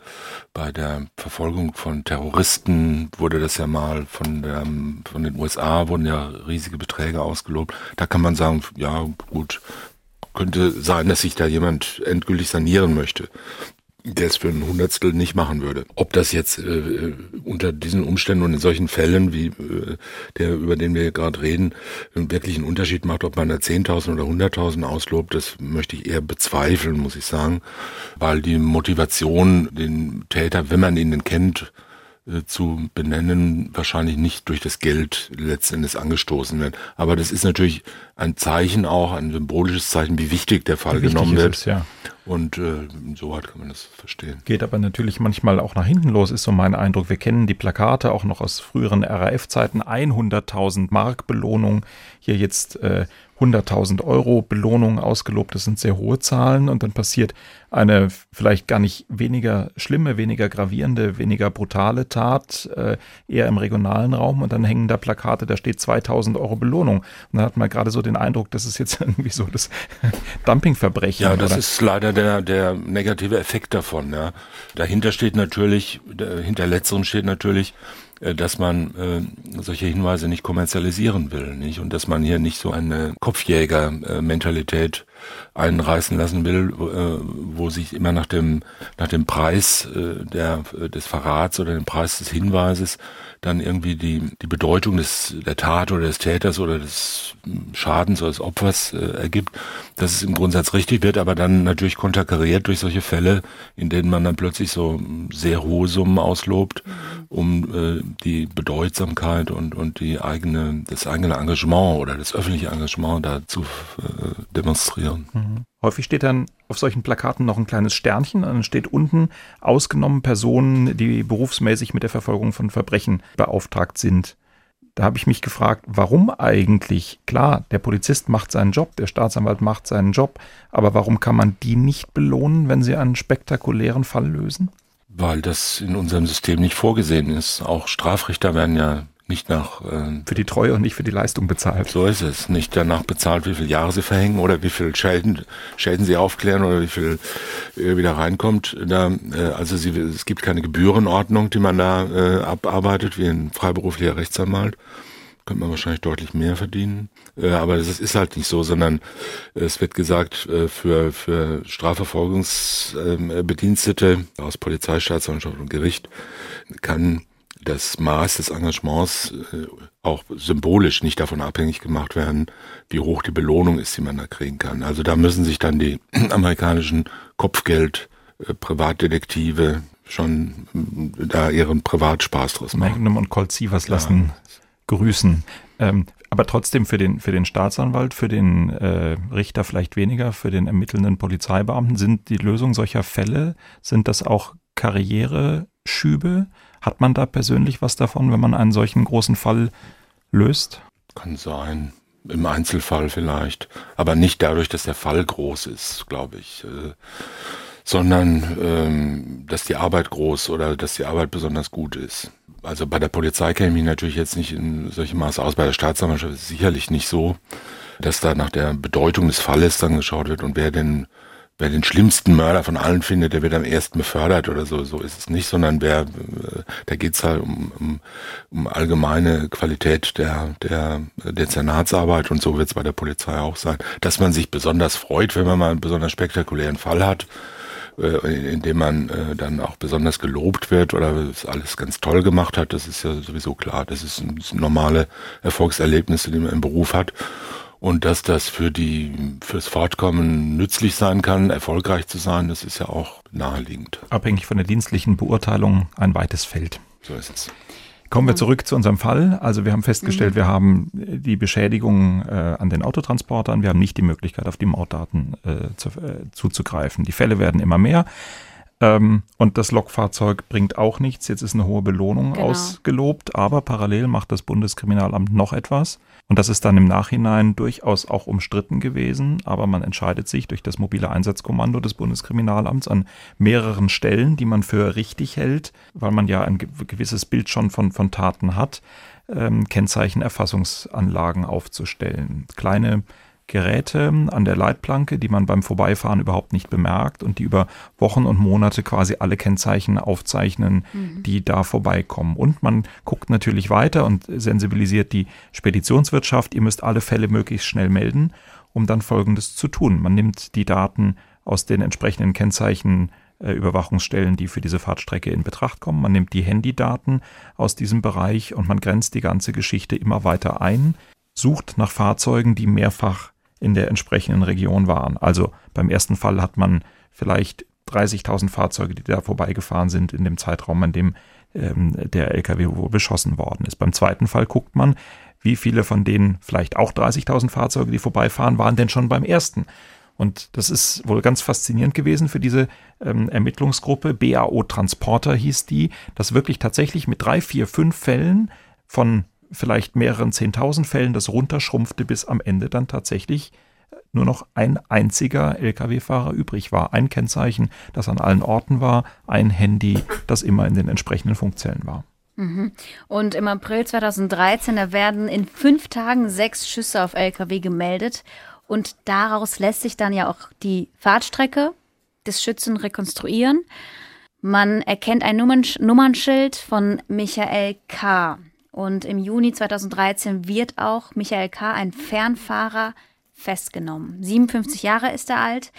[0.55, 4.65] bei der Verfolgung von Terroristen wurde das ja mal von, der,
[5.11, 7.75] von den USA, wurden ja riesige Beträge ausgelobt.
[7.97, 9.61] Da kann man sagen, ja gut,
[10.33, 13.29] könnte sein, dass sich da jemand endgültig sanieren möchte
[14.15, 15.85] der es für ein Hundertstel nicht machen würde.
[15.95, 17.13] Ob das jetzt äh,
[17.45, 19.97] unter diesen Umständen und in solchen Fällen, wie äh,
[20.39, 21.75] der, über den wir gerade reden,
[22.15, 26.21] wirklich einen Unterschied macht, ob man da 10.000 oder 100.000 auslobt, das möchte ich eher
[26.21, 27.63] bezweifeln, muss ich sagen,
[28.17, 31.73] weil die Motivation, den Täter, wenn man ihn denn kennt,
[32.27, 36.77] äh, zu benennen, wahrscheinlich nicht durch das Geld letztendlich angestoßen wird.
[36.97, 37.83] Aber das ist natürlich
[38.17, 41.55] ein Zeichen auch, ein symbolisches Zeichen, wie wichtig der Fall wichtig genommen wird.
[41.55, 41.87] Es, ja.
[42.27, 44.43] Und äh, so weit kann man das verstehen.
[44.45, 47.09] Geht aber natürlich manchmal auch nach hinten los, ist so mein Eindruck.
[47.09, 49.81] Wir kennen die Plakate auch noch aus früheren RAF-Zeiten.
[49.81, 51.87] 100.000 Mark Belohnung.
[52.19, 53.07] Hier jetzt äh,
[53.41, 55.55] 100.000 Euro Belohnung ausgelobt.
[55.55, 57.35] Das sind sehr hohe Zahlen und dann passiert
[57.71, 62.97] eine vielleicht gar nicht weniger schlimme, weniger gravierende, weniger brutale Tat, äh,
[63.29, 66.99] eher im regionalen Raum und dann hängen da Plakate, da steht 2.000 Euro Belohnung.
[66.99, 69.69] Und dann hat man gerade so den Eindruck, das ist jetzt irgendwie so das
[70.47, 71.25] Dumpingverbrechen.
[71.25, 71.59] Ja, das oder?
[71.59, 74.13] ist leider der, der negative Effekt davon.
[74.13, 74.33] Ja.
[74.75, 76.01] Dahinter steht natürlich,
[76.43, 77.75] hinter letzterem steht natürlich,
[78.21, 81.81] dass man äh, solche Hinweise nicht kommerzialisieren will, nicht?
[81.81, 85.07] Und dass man hier nicht so eine Kopfjäger-Mentalität
[85.57, 87.25] einreißen lassen will, äh,
[87.57, 88.63] wo sich immer nach dem
[88.99, 92.99] nach dem Preis äh, der des Verrats oder dem Preis des Hinweises
[93.41, 97.35] dann irgendwie die die Bedeutung des der Tat oder des Täters oder des
[97.73, 99.57] Schadens oder des Opfers äh, ergibt,
[99.97, 103.43] dass es im Grundsatz richtig wird, aber dann natürlich konterkariert durch solche Fälle,
[103.77, 105.01] in denen man dann plötzlich so
[105.33, 106.83] sehr hohe Summen auslobt,
[107.29, 113.25] um äh, die Bedeutsamkeit und und die eigene das eigene Engagement oder das öffentliche Engagement
[113.25, 115.16] da zu äh, demonstrieren.
[115.33, 115.65] Mhm.
[115.83, 120.23] Häufig steht dann auf solchen Plakaten noch ein kleines Sternchen und dann steht unten ausgenommen
[120.23, 124.37] Personen, die berufsmäßig mit der Verfolgung von Verbrechen beauftragt sind.
[124.97, 127.21] Da habe ich mich gefragt, warum eigentlich?
[127.27, 130.39] Klar, der Polizist macht seinen Job, der Staatsanwalt macht seinen Job,
[130.71, 134.71] aber warum kann man die nicht belohnen, wenn sie einen spektakulären Fall lösen?
[135.09, 137.61] Weil das in unserem System nicht vorgesehen ist.
[137.63, 141.49] Auch Strafrichter werden ja nicht nach äh, für die Treue und nicht für die Leistung
[141.49, 141.89] bezahlt.
[141.89, 142.49] So ist es.
[142.49, 145.45] Nicht danach bezahlt, wie viele Jahre sie verhängen oder wie viel Schäden,
[145.77, 147.19] Schäden sie aufklären oder wie viel
[147.77, 148.77] äh, wieder reinkommt.
[148.87, 153.51] Da, äh, also sie, es gibt keine Gebührenordnung, die man da äh, abarbeitet, wie ein
[153.53, 154.77] freiberuflicher Rechtsanwalt.
[155.45, 157.09] Könnte man wahrscheinlich deutlich mehr verdienen.
[157.37, 159.01] Äh, aber das ist halt nicht so, sondern
[159.55, 166.09] es wird gesagt, äh, für, für Strafverfolgungsbedienstete ähm, aus Polizei, Staatsanwaltschaft und Gericht
[166.81, 167.23] kann
[167.67, 169.67] das Maß des Engagements äh,
[170.03, 172.47] auch symbolisch nicht davon abhängig gemacht werden,
[172.89, 174.83] wie hoch die Belohnung ist, die man da kriegen kann.
[174.83, 176.01] Also da müssen sich dann die
[176.31, 177.05] amerikanischen
[177.37, 182.93] Kopfgeld äh, Privatdetektive schon äh, da ihren Privatspaß draus machen.
[182.93, 184.35] Magnum und Colt Sievers lassen ja.
[184.87, 185.45] grüßen.
[185.79, 190.51] Ähm, aber trotzdem für den, für den Staatsanwalt, für den äh, Richter vielleicht weniger, für
[190.51, 196.47] den ermittelnden Polizeibeamten sind die Lösung solcher Fälle, sind das auch Karriereschübe?
[196.87, 199.71] Hat man da persönlich was davon, wenn man einen solchen großen Fall
[200.31, 200.81] löst?
[201.17, 201.93] Kann sein.
[202.29, 203.69] Im Einzelfall vielleicht.
[203.97, 206.65] Aber nicht dadurch, dass der Fall groß ist, glaube ich.
[206.65, 206.93] Äh,
[207.83, 212.33] sondern ähm, dass die Arbeit groß oder dass die Arbeit besonders gut ist.
[212.63, 215.55] Also bei der Polizei kenne ich natürlich jetzt nicht in solchem Maße aus.
[215.55, 217.37] Bei der Staatsanwaltschaft ist es sicherlich nicht so,
[218.01, 221.07] dass da nach der Bedeutung des Falles dann geschaut wird und wer denn
[221.59, 224.85] wer den schlimmsten Mörder von allen findet, der wird am ersten befördert oder so.
[224.85, 228.01] So ist es nicht, sondern wer, äh, da geht's halt um, um,
[228.51, 233.79] um allgemeine Qualität der, der Dezernatsarbeit und so wird's bei der Polizei auch sein.
[234.01, 237.27] Dass man sich besonders freut, wenn man mal einen besonders spektakulären Fall hat,
[237.99, 242.23] äh, in dem man äh, dann auch besonders gelobt wird oder es alles ganz toll
[242.23, 243.87] gemacht hat, das ist ja sowieso klar.
[243.87, 245.09] Das ist normale
[245.43, 247.15] Erfolgserlebnisse, die man im Beruf hat.
[247.79, 249.13] Und dass das für die,
[249.43, 254.01] fürs Fortkommen nützlich sein kann, erfolgreich zu sein, das ist ja auch naheliegend.
[254.11, 256.81] Abhängig von der dienstlichen Beurteilung ein weites Feld.
[257.03, 257.51] So ist es.
[258.09, 259.39] Kommen wir zurück zu unserem Fall.
[259.43, 260.37] Also wir haben festgestellt, mhm.
[260.37, 263.63] wir haben die Beschädigung äh, an den Autotransportern.
[263.63, 267.05] Wir haben nicht die Möglichkeit, auf die Mautdaten äh, zu, äh, zuzugreifen.
[267.05, 268.05] Die Fälle werden immer mehr.
[268.81, 271.29] Ähm, und das Lokfahrzeug bringt auch nichts.
[271.29, 272.47] Jetzt ist eine hohe Belohnung genau.
[272.47, 275.99] ausgelobt, aber parallel macht das Bundeskriminalamt noch etwas.
[276.29, 280.63] Und das ist dann im Nachhinein durchaus auch umstritten gewesen, aber man entscheidet sich durch
[280.63, 283.07] das mobile Einsatzkommando des Bundeskriminalamts an
[283.39, 287.93] mehreren Stellen, die man für richtig hält, weil man ja ein gewisses Bild schon von,
[287.93, 288.83] von Taten hat,
[289.29, 292.47] ähm, Kennzeichenerfassungsanlagen aufzustellen.
[292.57, 293.05] Kleine
[293.49, 298.27] Geräte an der Leitplanke, die man beim Vorbeifahren überhaupt nicht bemerkt und die über Wochen
[298.27, 301.23] und Monate quasi alle Kennzeichen aufzeichnen, mhm.
[301.23, 302.37] die da vorbeikommen.
[302.37, 306.55] Und man guckt natürlich weiter und sensibilisiert die Speditionswirtschaft.
[306.55, 308.33] Ihr müsst alle Fälle möglichst schnell melden,
[308.73, 310.03] um dann Folgendes zu tun.
[310.03, 315.45] Man nimmt die Daten aus den entsprechenden Kennzeichen äh, Überwachungsstellen, die für diese Fahrtstrecke in
[315.45, 316.03] Betracht kommen.
[316.03, 317.21] Man nimmt die Handydaten
[317.57, 320.95] aus diesem Bereich und man grenzt die ganze Geschichte immer weiter ein,
[321.35, 325.17] sucht nach Fahrzeugen, die mehrfach in der entsprechenden Region waren.
[325.17, 330.37] Also beim ersten Fall hat man vielleicht 30.000 Fahrzeuge, die da vorbeigefahren sind in dem
[330.37, 331.15] Zeitraum, an dem
[331.55, 333.77] ähm, der LKW beschossen worden ist.
[333.77, 334.97] Beim zweiten Fall guckt man,
[335.41, 339.67] wie viele von denen vielleicht auch 30.000 Fahrzeuge, die vorbeifahren, waren denn schon beim ersten.
[340.17, 342.69] Und das ist wohl ganz faszinierend gewesen für diese
[343.01, 344.15] ähm, Ermittlungsgruppe.
[344.15, 348.51] BAO Transporter hieß die, dass wirklich tatsächlich mit drei, vier, fünf Fällen
[348.87, 353.53] von vielleicht mehreren zehntausend Fällen das runterschrumpfte, bis am Ende dann tatsächlich
[354.13, 356.93] nur noch ein einziger Lkw-Fahrer übrig war.
[356.93, 361.83] Ein Kennzeichen, das an allen Orten war, ein Handy, das immer in den entsprechenden Funkzellen
[361.85, 362.05] war.
[362.37, 362.73] Mhm.
[363.09, 368.25] Und im April 2013, da werden in fünf Tagen sechs Schüsse auf Lkw gemeldet.
[368.67, 371.73] Und daraus lässt sich dann ja auch die Fahrtstrecke
[372.27, 373.65] des Schützen rekonstruieren.
[374.41, 378.39] Man erkennt ein Nummernschild von Michael K.
[378.77, 382.93] Und im Juni 2013 wird auch Michael K., ein Fernfahrer,
[383.33, 384.23] festgenommen.
[384.23, 385.73] 57 Jahre ist er alt,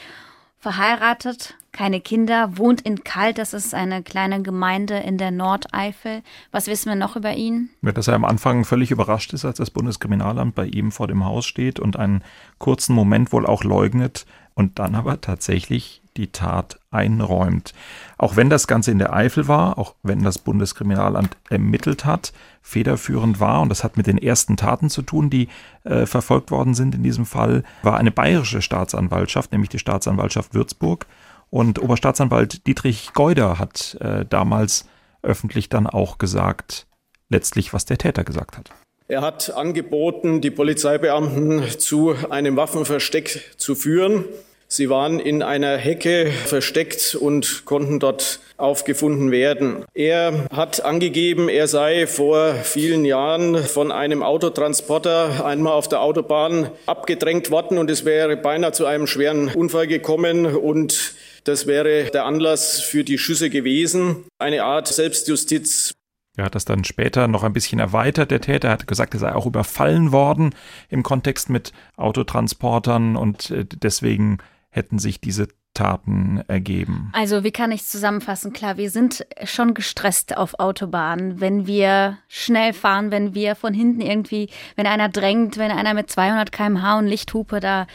[0.57, 6.23] verheiratet, keine Kinder, wohnt in Kalt, das ist eine kleine Gemeinde in der Nordeifel.
[6.49, 7.69] Was wissen wir noch über ihn?
[7.83, 11.45] Dass er am Anfang völlig überrascht ist, als das Bundeskriminalamt bei ihm vor dem Haus
[11.45, 12.23] steht und einen
[12.57, 17.73] kurzen Moment wohl auch leugnet und dann aber tatsächlich die Tat einräumt.
[18.17, 23.39] Auch wenn das Ganze in der Eifel war, auch wenn das Bundeskriminalamt ermittelt hat, federführend
[23.39, 25.47] war, und das hat mit den ersten Taten zu tun, die
[25.83, 31.05] äh, verfolgt worden sind in diesem Fall, war eine bayerische Staatsanwaltschaft, nämlich die Staatsanwaltschaft Würzburg.
[31.49, 34.89] Und Oberstaatsanwalt Dietrich Geuder hat äh, damals
[35.21, 36.87] öffentlich dann auch gesagt,
[37.29, 38.71] letztlich, was der Täter gesagt hat.
[39.09, 44.25] Er hat angeboten, die Polizeibeamten zu einem Waffenversteck zu führen.
[44.69, 49.85] Sie waren in einer Hecke versteckt und konnten dort aufgefunden werden.
[49.93, 56.69] Er hat angegeben, er sei vor vielen Jahren von einem Autotransporter einmal auf der Autobahn
[56.85, 61.13] abgedrängt worden und es wäre beinahe zu einem schweren Unfall gekommen und
[61.45, 64.25] das wäre der Anlass für die Schüsse gewesen.
[64.37, 65.93] Eine Art Selbstjustiz.
[66.35, 68.31] Er hat das dann später noch ein bisschen erweitert.
[68.31, 70.53] Der Täter hat gesagt, er sei auch überfallen worden
[70.89, 74.39] im Kontext mit Autotransportern und äh, deswegen
[74.77, 77.11] hätten sich diese Taten ergeben.
[77.13, 78.53] Also wie kann ich es zusammenfassen?
[78.53, 84.01] Klar, wir sind schon gestresst auf Autobahnen, wenn wir schnell fahren, wenn wir von hinten
[84.01, 87.85] irgendwie, wenn einer drängt, wenn einer mit 200 km/h und Lichthupe da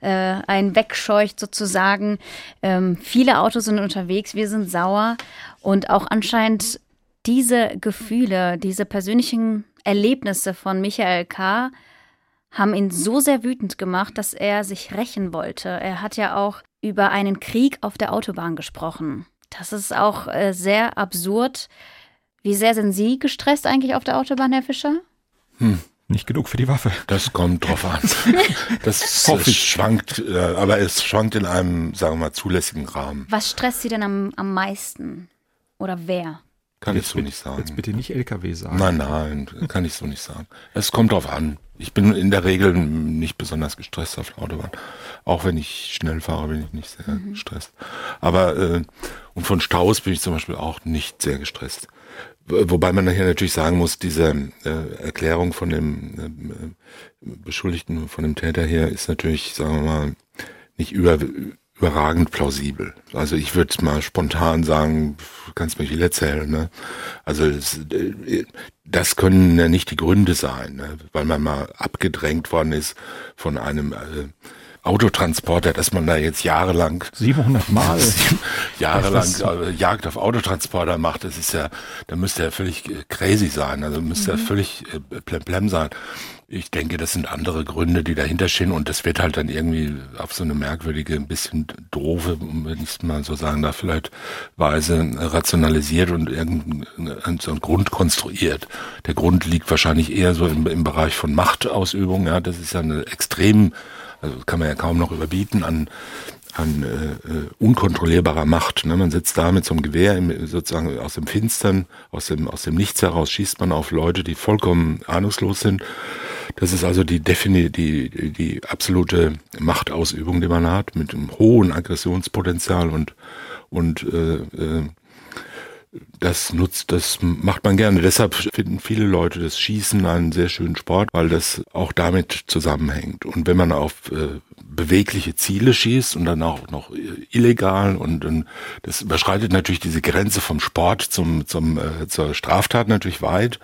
[0.00, 2.18] äh, einen wegscheucht sozusagen.
[2.62, 5.16] Ähm, viele Autos sind unterwegs, wir sind sauer
[5.60, 6.80] und auch anscheinend
[7.26, 11.70] diese Gefühle, diese persönlichen Erlebnisse von Michael K
[12.50, 15.68] haben ihn so sehr wütend gemacht, dass er sich rächen wollte.
[15.68, 19.26] Er hat ja auch über einen Krieg auf der Autobahn gesprochen.
[19.50, 21.68] Das ist auch äh, sehr absurd.
[22.42, 25.00] Wie sehr sind Sie gestresst eigentlich auf der Autobahn, Herr Fischer?
[25.58, 25.80] Hm.
[26.10, 26.90] Nicht genug für die Waffe.
[27.06, 28.00] Das kommt drauf an.
[28.82, 29.68] Das Hoffe ich.
[29.70, 33.26] schwankt, äh, aber es schwankt in einem, sagen wir mal, zulässigen Rahmen.
[33.28, 35.28] Was stresst Sie denn am, am meisten?
[35.78, 36.40] Oder wer?
[36.80, 37.58] Kann jetzt ich so nicht sagen.
[37.58, 38.76] Jetzt bitte nicht LKW sagen.
[38.76, 40.46] Nein, nein, kann ich so nicht sagen.
[40.74, 41.58] Es kommt drauf an.
[41.76, 44.70] Ich bin in der Regel nicht besonders gestresst auf der Autobahn.
[45.24, 47.32] Auch wenn ich schnell fahre, bin ich nicht sehr mhm.
[47.32, 47.72] gestresst.
[48.20, 48.82] Aber äh,
[49.34, 51.88] und von Staus bin ich zum Beispiel auch nicht sehr gestresst.
[52.46, 56.70] Wobei man hier natürlich sagen muss, diese äh, Erklärung von dem äh,
[57.20, 60.16] Beschuldigten, von dem Täter hier, ist natürlich, sagen wir mal,
[60.78, 61.18] nicht über,
[61.78, 62.94] überragend plausibel.
[63.12, 65.16] Also ich würde mal spontan sagen,
[65.54, 66.50] kannst mir viel erzählen.
[66.50, 66.70] Ne?
[67.24, 68.44] Also es, äh,
[68.84, 70.98] das können ja nicht die Gründe sein, ne?
[71.12, 72.96] weil man mal abgedrängt worden ist
[73.36, 74.28] von einem äh,
[74.82, 78.00] Autotransporter, dass man da jetzt jahrelang 700 Mal
[78.78, 81.68] jahrelang äh, Jagd auf Autotransporter macht, das ist ja,
[82.06, 84.38] da müsste er völlig äh, crazy sein, also müsste mhm.
[84.38, 85.90] er völlig äh, plemplem sein.
[86.50, 89.94] Ich denke, das sind andere Gründe, die dahinter stehen und das wird halt dann irgendwie
[90.16, 94.10] auf so eine merkwürdige, ein bisschen doofe, wenn ich es mal so sagen darf, vielleicht
[94.56, 98.66] Weise rationalisiert und irgendein so ein Grund konstruiert.
[99.06, 102.80] Der Grund liegt wahrscheinlich eher so im, im Bereich von Machtausübung, ja, das ist ja
[102.80, 103.74] eine extrem
[104.20, 105.88] also kann man ja kaum noch überbieten an
[106.54, 108.84] an äh, äh, unkontrollierbarer Macht.
[108.84, 108.96] Ne?
[108.96, 112.62] Man sitzt da mit so einem Gewehr im, sozusagen aus dem Finstern, aus dem, aus
[112.62, 115.82] dem Nichts heraus schießt man auf Leute, die vollkommen ahnungslos sind.
[116.56, 121.72] Das ist also die, defini die, die absolute Machtausübung, die man hat, mit einem hohen
[121.72, 123.14] Aggressionspotenzial und,
[123.70, 124.88] und äh, äh,
[126.20, 128.00] das nutzt, das macht man gerne.
[128.00, 133.24] Deshalb finden viele Leute das Schießen einen sehr schönen Sport, weil das auch damit zusammenhängt.
[133.24, 134.40] Und wenn man auf äh,
[134.78, 136.92] bewegliche Ziele schießt und dann auch noch
[137.30, 138.44] illegal und, und
[138.82, 143.58] das überschreitet natürlich diese Grenze vom Sport zum, zum äh, zur Straftat natürlich weit.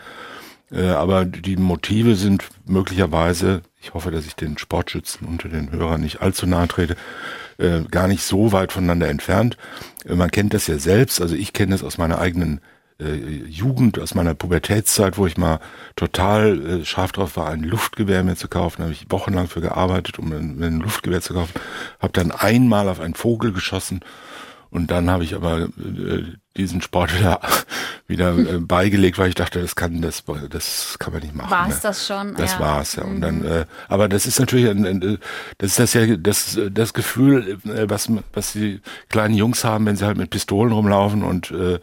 [0.74, 6.00] Äh, aber die Motive sind möglicherweise, ich hoffe, dass ich den Sportschützen unter den Hörern
[6.00, 6.96] nicht allzu nahe trete,
[7.58, 9.56] äh, gar nicht so weit voneinander entfernt.
[10.04, 12.60] Äh, man kennt das ja selbst, also ich kenne das aus meiner eigenen
[13.00, 13.14] äh,
[13.46, 15.60] Jugend, aus meiner Pubertätszeit, wo ich mal
[15.96, 18.78] total äh, scharf drauf war, ein Luftgewehr mir zu kaufen.
[18.78, 21.52] Da habe ich wochenlang für gearbeitet, um ein, ein Luftgewehr zu kaufen.
[22.00, 24.00] Habe dann einmal auf einen Vogel geschossen
[24.70, 26.24] und dann habe ich aber äh,
[26.56, 27.40] diesen Sport wieder,
[28.06, 31.50] wieder äh, beigelegt, weil ich dachte, das kann das das kann man nicht machen.
[31.50, 31.80] War es ne?
[31.84, 32.34] das schon?
[32.34, 32.60] Das ja.
[32.60, 33.04] war es ja.
[33.04, 33.46] Und dann, mhm.
[33.46, 35.18] äh, aber das ist natürlich, ein, ein,
[35.58, 39.96] das ist das ja das das Gefühl, äh, was was die kleinen Jungs haben, wenn
[39.96, 41.78] sie halt mit Pistolen rumlaufen und äh,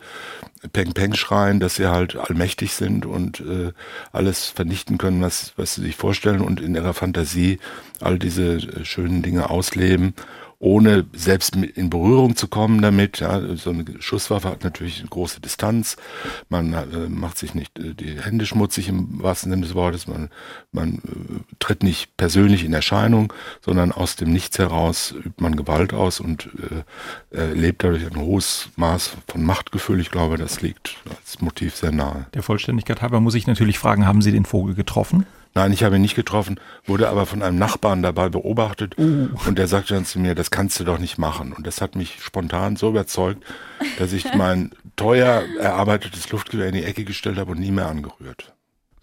[0.74, 3.72] Peng Peng schreien, dass sie halt allmächtig sind und äh,
[4.12, 7.58] alles vernichten können, was was sie sich vorstellen und in ihrer Fantasie
[8.00, 10.14] all diese äh, schönen Dinge ausleben
[10.62, 13.20] ohne selbst in Berührung zu kommen damit.
[13.20, 15.98] Ja, so eine Schusswaffe hat natürlich eine große Distanz.
[16.50, 20.08] Man äh, macht sich nicht äh, die Hände schmutzig im wahrsten Sinne des Wortes.
[20.08, 20.30] Man,
[20.72, 23.34] man äh, tritt nicht persönlich in Erscheinung,
[23.66, 26.50] sondern aus dem Nichts heraus übt man Gewalt aus und
[27.32, 30.00] äh, lebt dadurch ein hohes Maß von Machtgefühl.
[30.00, 32.28] Ich glaube, das liegt als Motiv sehr nahe.
[32.36, 35.26] Der Vollständigkeit halber muss ich natürlich fragen, haben Sie den Vogel getroffen?
[35.54, 39.30] Nein, ich habe ihn nicht getroffen, wurde aber von einem Nachbarn dabei beobachtet uh.
[39.46, 41.52] und der sagte dann zu mir, das kannst du doch nicht machen.
[41.52, 43.44] Und das hat mich spontan so überzeugt,
[44.00, 48.54] dass ich mein teuer erarbeitetes Luftgewehr in die Ecke gestellt habe und nie mehr angerührt.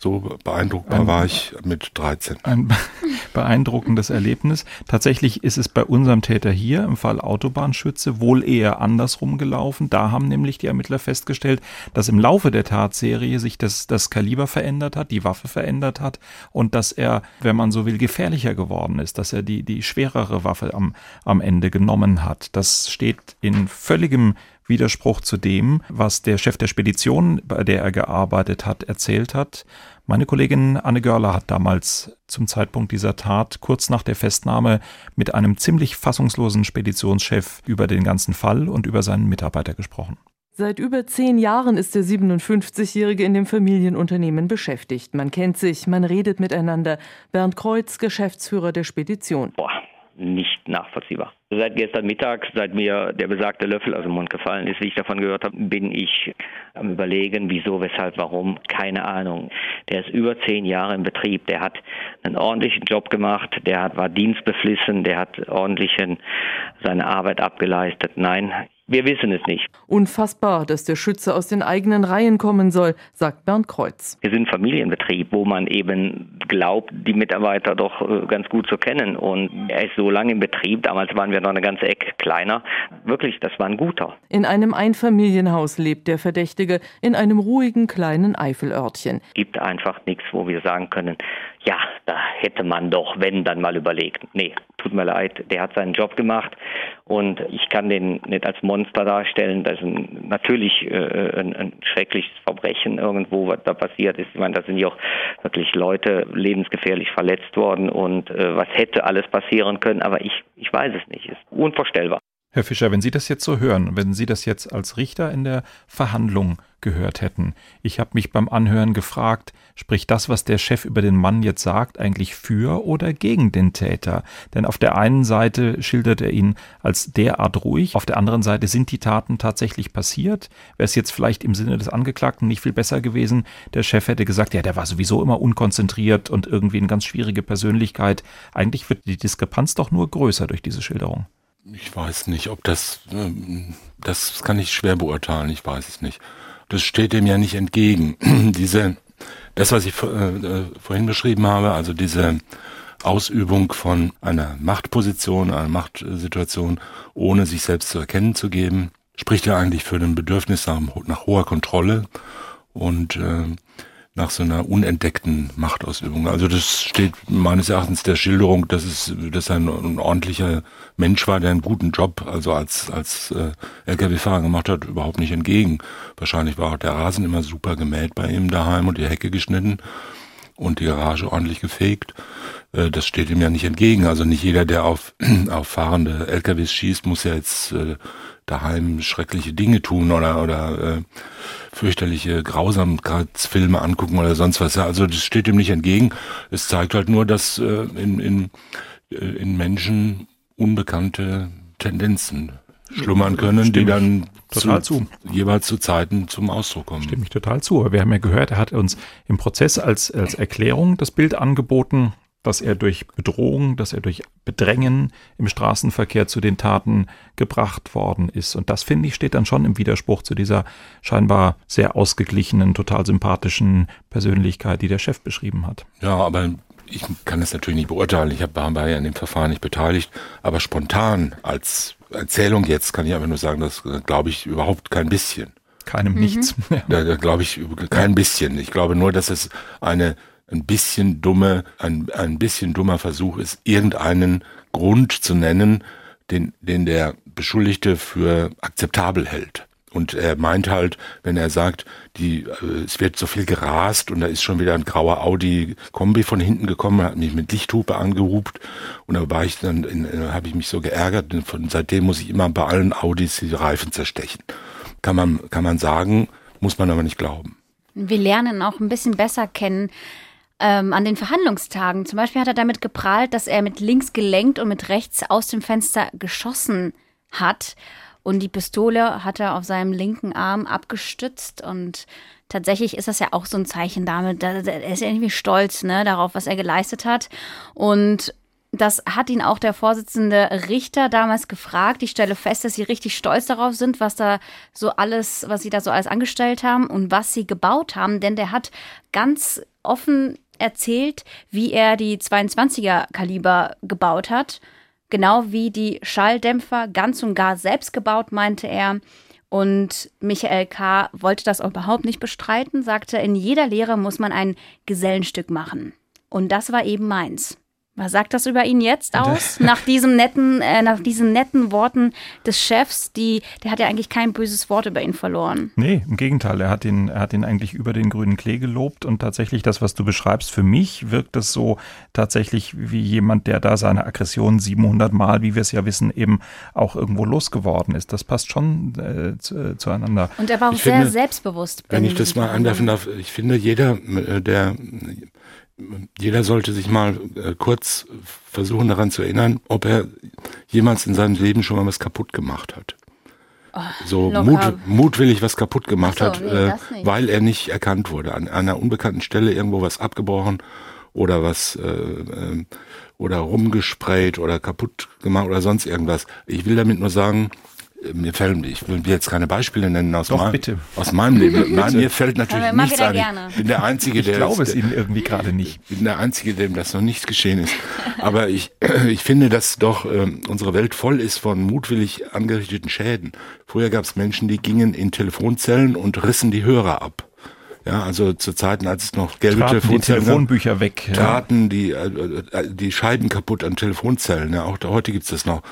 [0.00, 2.36] So beeindruckbar ein, war ich mit 13.
[2.44, 2.68] Ein
[3.34, 4.64] beeindruckendes Erlebnis.
[4.86, 9.90] Tatsächlich ist es bei unserem Täter hier im Fall Autobahnschütze wohl eher andersrum gelaufen.
[9.90, 11.60] Da haben nämlich die Ermittler festgestellt,
[11.94, 16.20] dass im Laufe der Tatserie sich das, das Kaliber verändert hat, die Waffe verändert hat
[16.52, 20.44] und dass er, wenn man so will, gefährlicher geworden ist, dass er die, die schwerere
[20.44, 22.50] Waffe am, am Ende genommen hat.
[22.52, 24.36] Das steht in völligem
[24.68, 29.64] Widerspruch zu dem, was der Chef der Spedition, bei der er gearbeitet hat, erzählt hat.
[30.06, 34.80] Meine Kollegin Anne Görler hat damals zum Zeitpunkt dieser Tat kurz nach der Festnahme
[35.16, 40.16] mit einem ziemlich fassungslosen Speditionschef über den ganzen Fall und über seinen Mitarbeiter gesprochen.
[40.58, 45.14] Seit über zehn Jahren ist der 57-Jährige in dem Familienunternehmen beschäftigt.
[45.14, 46.98] Man kennt sich, man redet miteinander.
[47.30, 49.52] Bernd Kreuz, Geschäftsführer der Spedition.
[49.56, 49.70] Boah,
[50.18, 51.32] nicht nachvollziehbar.
[51.50, 54.94] Seit gestern Mittag, seit mir der besagte Löffel aus dem Mund gefallen ist, wie ich
[54.94, 56.34] davon gehört habe, bin ich
[56.74, 59.50] am Überlegen, wieso, weshalb, warum, keine Ahnung.
[59.88, 61.78] Der ist über zehn Jahre im Betrieb, der hat
[62.22, 65.96] einen ordentlichen Job gemacht, der hat, war dienstbeflissen, der hat ordentlich
[66.82, 68.12] seine Arbeit abgeleistet.
[68.16, 68.52] Nein,
[68.88, 69.68] wir wissen es nicht.
[69.86, 74.16] Unfassbar, dass der Schütze aus den eigenen Reihen kommen soll, sagt Bernd Kreuz.
[74.22, 79.16] Wir sind Familienbetrieb, wo man eben glaubt, die Mitarbeiter doch äh, ganz gut zu kennen.
[79.16, 82.62] Und er ist so lange im Betrieb, damals waren wir noch eine ganze Ecke kleiner.
[83.04, 84.16] Wirklich, das war ein guter.
[84.30, 89.20] In einem Einfamilienhaus lebt der Verdächtige, in einem ruhigen kleinen Eifelörtchen.
[89.34, 91.16] Gibt einfach nichts, wo wir sagen können,
[91.64, 94.22] ja, da hätte man doch, wenn, dann mal überlegt.
[94.32, 96.56] Nee, tut mir leid, der hat seinen Job gemacht
[97.04, 99.64] und ich kann den nicht als Monster darstellen.
[99.64, 104.28] Das ist ein, natürlich äh, ein, ein, schreckliches Verbrechen irgendwo, was da passiert ist.
[104.32, 104.96] Ich meine, da sind ja auch
[105.42, 110.72] wirklich Leute lebensgefährlich verletzt worden und äh, was hätte alles passieren können, aber ich, ich
[110.72, 111.26] weiß es nicht.
[111.26, 112.20] Ist unvorstellbar.
[112.50, 115.44] Herr Fischer, wenn Sie das jetzt so hören, wenn Sie das jetzt als Richter in
[115.44, 120.84] der Verhandlung gehört hätten, ich habe mich beim Anhören gefragt, spricht das, was der Chef
[120.84, 124.22] über den Mann jetzt sagt, eigentlich für oder gegen den Täter?
[124.54, 128.68] Denn auf der einen Seite schildert er ihn als derart ruhig, auf der anderen Seite
[128.68, 130.50] sind die Taten tatsächlich passiert.
[130.76, 134.24] Wäre es jetzt vielleicht im Sinne des Angeklagten nicht viel besser gewesen, der Chef hätte
[134.24, 138.22] gesagt, ja, der war sowieso immer unkonzentriert und irgendwie eine ganz schwierige Persönlichkeit.
[138.52, 141.26] Eigentlich wird die Diskrepanz doch nur größer durch diese Schilderung.
[141.72, 146.20] Ich weiß nicht, ob das, ähm, das kann ich schwer beurteilen, ich weiß es nicht.
[146.68, 148.16] Das steht dem ja nicht entgegen.
[148.52, 148.96] diese,
[149.54, 152.38] das, was ich äh, vorhin beschrieben habe, also diese
[153.02, 156.80] Ausübung von einer Machtposition, einer Machtsituation,
[157.14, 161.26] ohne sich selbst zu erkennen zu geben, spricht ja eigentlich für ein Bedürfnis nach, nach
[161.26, 162.04] hoher Kontrolle
[162.72, 163.44] und äh,
[164.18, 166.28] nach so einer unentdeckten Machtausübung.
[166.28, 170.62] Also das steht meines Erachtens der Schilderung, dass es, dass ein, ein ordentlicher
[170.96, 173.52] Mensch war, der einen guten Job, also als als äh,
[173.86, 175.78] LKW-Fahrer gemacht hat, überhaupt nicht entgegen.
[176.16, 179.78] Wahrscheinlich war auch der Rasen immer super gemäht bei ihm daheim und die Hecke geschnitten
[180.56, 182.14] und die Garage ordentlich gefegt.
[182.72, 184.06] Äh, das steht ihm ja nicht entgegen.
[184.06, 185.14] Also nicht jeder, der auf,
[185.50, 187.96] auf fahrende LKWs schießt, muss ja jetzt äh,
[188.50, 191.02] daheim schreckliche Dinge tun oder, oder äh,
[191.72, 194.74] fürchterliche Grausamkeitsfilme angucken oder sonst was.
[194.74, 196.10] Ja, also das steht ihm nicht entgegen.
[196.50, 198.50] Es zeigt halt nur, dass äh, in, in,
[199.10, 202.52] äh, in Menschen unbekannte Tendenzen
[202.92, 207.02] schlummern können, Stimmt die dann total zu, zu, jeweils zu Zeiten zum Ausdruck kommen.
[207.02, 207.80] Stimmt mich total zu.
[207.80, 208.96] Aber wir haben ja gehört, er hat uns
[209.26, 214.22] im Prozess als, als Erklärung das Bild angeboten, dass er durch Bedrohung, dass er durch
[214.44, 218.56] Bedrängen im Straßenverkehr zu den Taten gebracht worden ist.
[218.56, 220.64] Und das, finde ich, steht dann schon im Widerspruch zu dieser
[221.02, 225.84] scheinbar sehr ausgeglichenen, total sympathischen Persönlichkeit, die der Chef beschrieben hat.
[226.00, 226.50] Ja, aber
[226.86, 228.30] ich kann das natürlich nicht beurteilen.
[228.30, 230.10] Ich war ja in dem Verfahren nicht beteiligt.
[230.42, 235.08] Aber spontan als Erzählung jetzt kann ich einfach nur sagen, das glaube ich überhaupt kein
[235.08, 235.52] bisschen.
[235.84, 236.20] Keinem mhm.
[236.20, 236.54] nichts.
[236.88, 237.60] Da, da glaube ich
[237.90, 238.58] kein bisschen.
[238.58, 239.48] Ich glaube nur, dass es
[239.80, 240.16] eine
[240.50, 245.84] ein bisschen dumme, ein, ein bisschen dummer Versuch ist, irgendeinen Grund zu nennen,
[246.30, 249.66] den, den der Beschuldigte für akzeptabel hält.
[249.90, 251.86] Und er meint halt, wenn er sagt,
[252.18, 255.76] die, äh, es wird so viel gerast und da ist schon wieder ein grauer Audi
[255.92, 258.60] Kombi von hinten gekommen, hat mich mit Lichthupe angehupt
[259.06, 261.32] und da war ich dann, äh, habe ich mich so geärgert.
[261.32, 264.42] Und von, seitdem muss ich immer bei allen Audis die Reifen zerstechen.
[265.00, 266.28] Kann man, kann man sagen,
[266.60, 267.56] muss man aber nicht glauben.
[267.94, 269.90] Wir lernen auch ein bisschen besser kennen,
[270.60, 272.06] ähm, an den Verhandlungstagen.
[272.06, 275.48] Zum Beispiel hat er damit geprahlt, dass er mit links gelenkt und mit rechts aus
[275.48, 276.94] dem Fenster geschossen
[277.30, 277.76] hat.
[278.22, 282.06] Und die Pistole hat er auf seinem linken Arm abgestützt und
[282.48, 286.34] tatsächlich ist das ja auch so ein Zeichen damit, er ist irgendwie stolz ne, darauf,
[286.34, 287.28] was er geleistet hat.
[287.74, 288.34] Und
[288.70, 292.02] das hat ihn auch der Vorsitzende Richter damals gefragt.
[292.02, 294.40] Ich stelle fest, dass sie richtig stolz darauf sind, was da
[294.74, 298.20] so alles, was sie da so alles angestellt haben und was sie gebaut haben.
[298.20, 298.70] Denn der hat
[299.10, 304.60] ganz offen erzählt, wie er die 22er Kaliber gebaut hat.
[305.10, 309.00] Genau wie die Schalldämpfer ganz und gar selbst gebaut, meinte er.
[309.48, 311.08] Und Michael K.
[311.12, 315.94] wollte das auch überhaupt nicht bestreiten, sagte, in jeder Lehre muss man ein Gesellenstück machen.
[316.28, 317.56] Und das war eben meins.
[317.98, 319.58] Was sagt das über ihn jetzt aus?
[319.58, 322.12] nach diesem netten, äh, nach diesen netten Worten
[322.46, 325.72] des Chefs, die, der hat ja eigentlich kein böses Wort über ihn verloren.
[325.74, 329.04] Nee, im Gegenteil, er hat ihn, er hat ihn eigentlich über den grünen Klee gelobt
[329.04, 331.76] und tatsächlich das, was du beschreibst, für mich wirkt es so
[332.12, 336.38] tatsächlich wie jemand, der da seine Aggression 700 Mal, wie wir es ja wissen, eben
[336.74, 338.12] auch irgendwo losgeworden ist.
[338.12, 340.30] Das passt schon äh, zu, äh, zueinander.
[340.38, 341.82] Und er war auch ich sehr finde, selbstbewusst.
[341.88, 344.76] Wenn ich das mal anwerfen darf, ich finde, jeder, äh, der
[346.18, 348.06] jeder sollte sich mal äh, kurz
[348.50, 350.06] versuchen daran zu erinnern, ob er
[350.68, 352.96] jemals in seinem Leben schon mal was kaputt gemacht hat.
[353.72, 356.72] Oh, so mut, mutwillig was kaputt gemacht so, hat, nee, äh,
[357.04, 358.34] weil er nicht erkannt wurde.
[358.34, 360.58] An, an, einer unbekannten Stelle irgendwo was abgebrochen
[361.12, 362.64] oder was äh, äh,
[363.18, 366.26] oder rumgesprayt oder kaputt gemacht oder sonst irgendwas.
[366.46, 367.50] Ich will damit nur sagen,
[368.12, 370.78] mir fällt, ich will jetzt keine Beispiele nennen aus, Doch, mein, bitte.
[370.94, 371.74] aus meinem Leben.
[371.74, 373.12] Nein, mir fällt natürlich nichts ein.
[373.12, 373.46] Gerne.
[373.50, 374.34] Ich bin der Einzige, der.
[374.34, 375.80] Ich glaube es Ihnen irgendwie gerade nicht.
[375.88, 377.74] Ich bin der Einzige, dem das noch nicht geschehen ist.
[378.18, 378.70] Aber ich,
[379.08, 383.32] ich finde, dass doch äh, unsere Welt voll ist von mutwillig angerichteten Schäden.
[383.66, 387.28] Früher gab es Menschen, die gingen in Telefonzellen und rissen die Hörer ab.
[387.84, 391.08] Ja, also zu Zeiten, als es noch gelbe Traten Telefonzellen die Telefonbücher weg.
[391.08, 391.14] Ja.
[391.14, 392.06] Traten die, äh,
[392.52, 394.52] äh, die Scheiben kaputt an Telefonzellen.
[394.52, 395.62] Ja, auch heute gibt's das noch.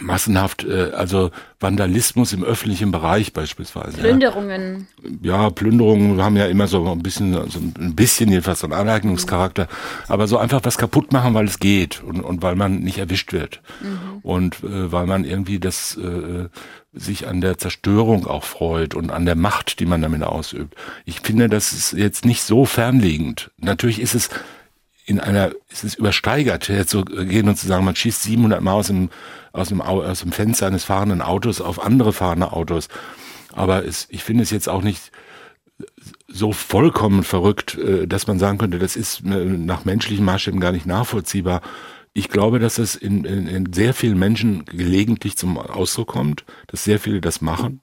[0.00, 1.30] Massenhaft, äh, also
[1.60, 3.98] Vandalismus im öffentlichen Bereich beispielsweise.
[3.98, 4.88] Plünderungen.
[5.22, 5.44] Ja.
[5.44, 9.68] ja, Plünderungen haben ja immer so ein bisschen, so ein bisschen jedenfalls so einen Aneignungscharakter,
[10.08, 13.32] aber so einfach was kaputt machen, weil es geht und, und weil man nicht erwischt
[13.32, 14.18] wird mhm.
[14.22, 16.48] und äh, weil man irgendwie das äh,
[16.92, 20.76] sich an der Zerstörung auch freut und an der Macht, die man damit ausübt.
[21.04, 23.50] Ich finde, das ist jetzt nicht so fernliegend.
[23.58, 24.30] Natürlich ist es
[25.06, 28.72] in einer, ist es übersteigert, jetzt so gehen und zu sagen, man schießt 700 Mal
[28.72, 29.10] aus dem,
[29.54, 32.88] aus dem, aus dem Fenster eines fahrenden Autos auf andere fahrende Autos.
[33.52, 35.12] Aber es, ich finde es jetzt auch nicht
[36.28, 40.72] so vollkommen verrückt, äh, dass man sagen könnte, das ist äh, nach menschlichen Maßstäben gar
[40.72, 41.62] nicht nachvollziehbar.
[42.12, 46.84] Ich glaube, dass es in, in, in sehr vielen Menschen gelegentlich zum Ausdruck kommt, dass
[46.84, 47.80] sehr viele das machen.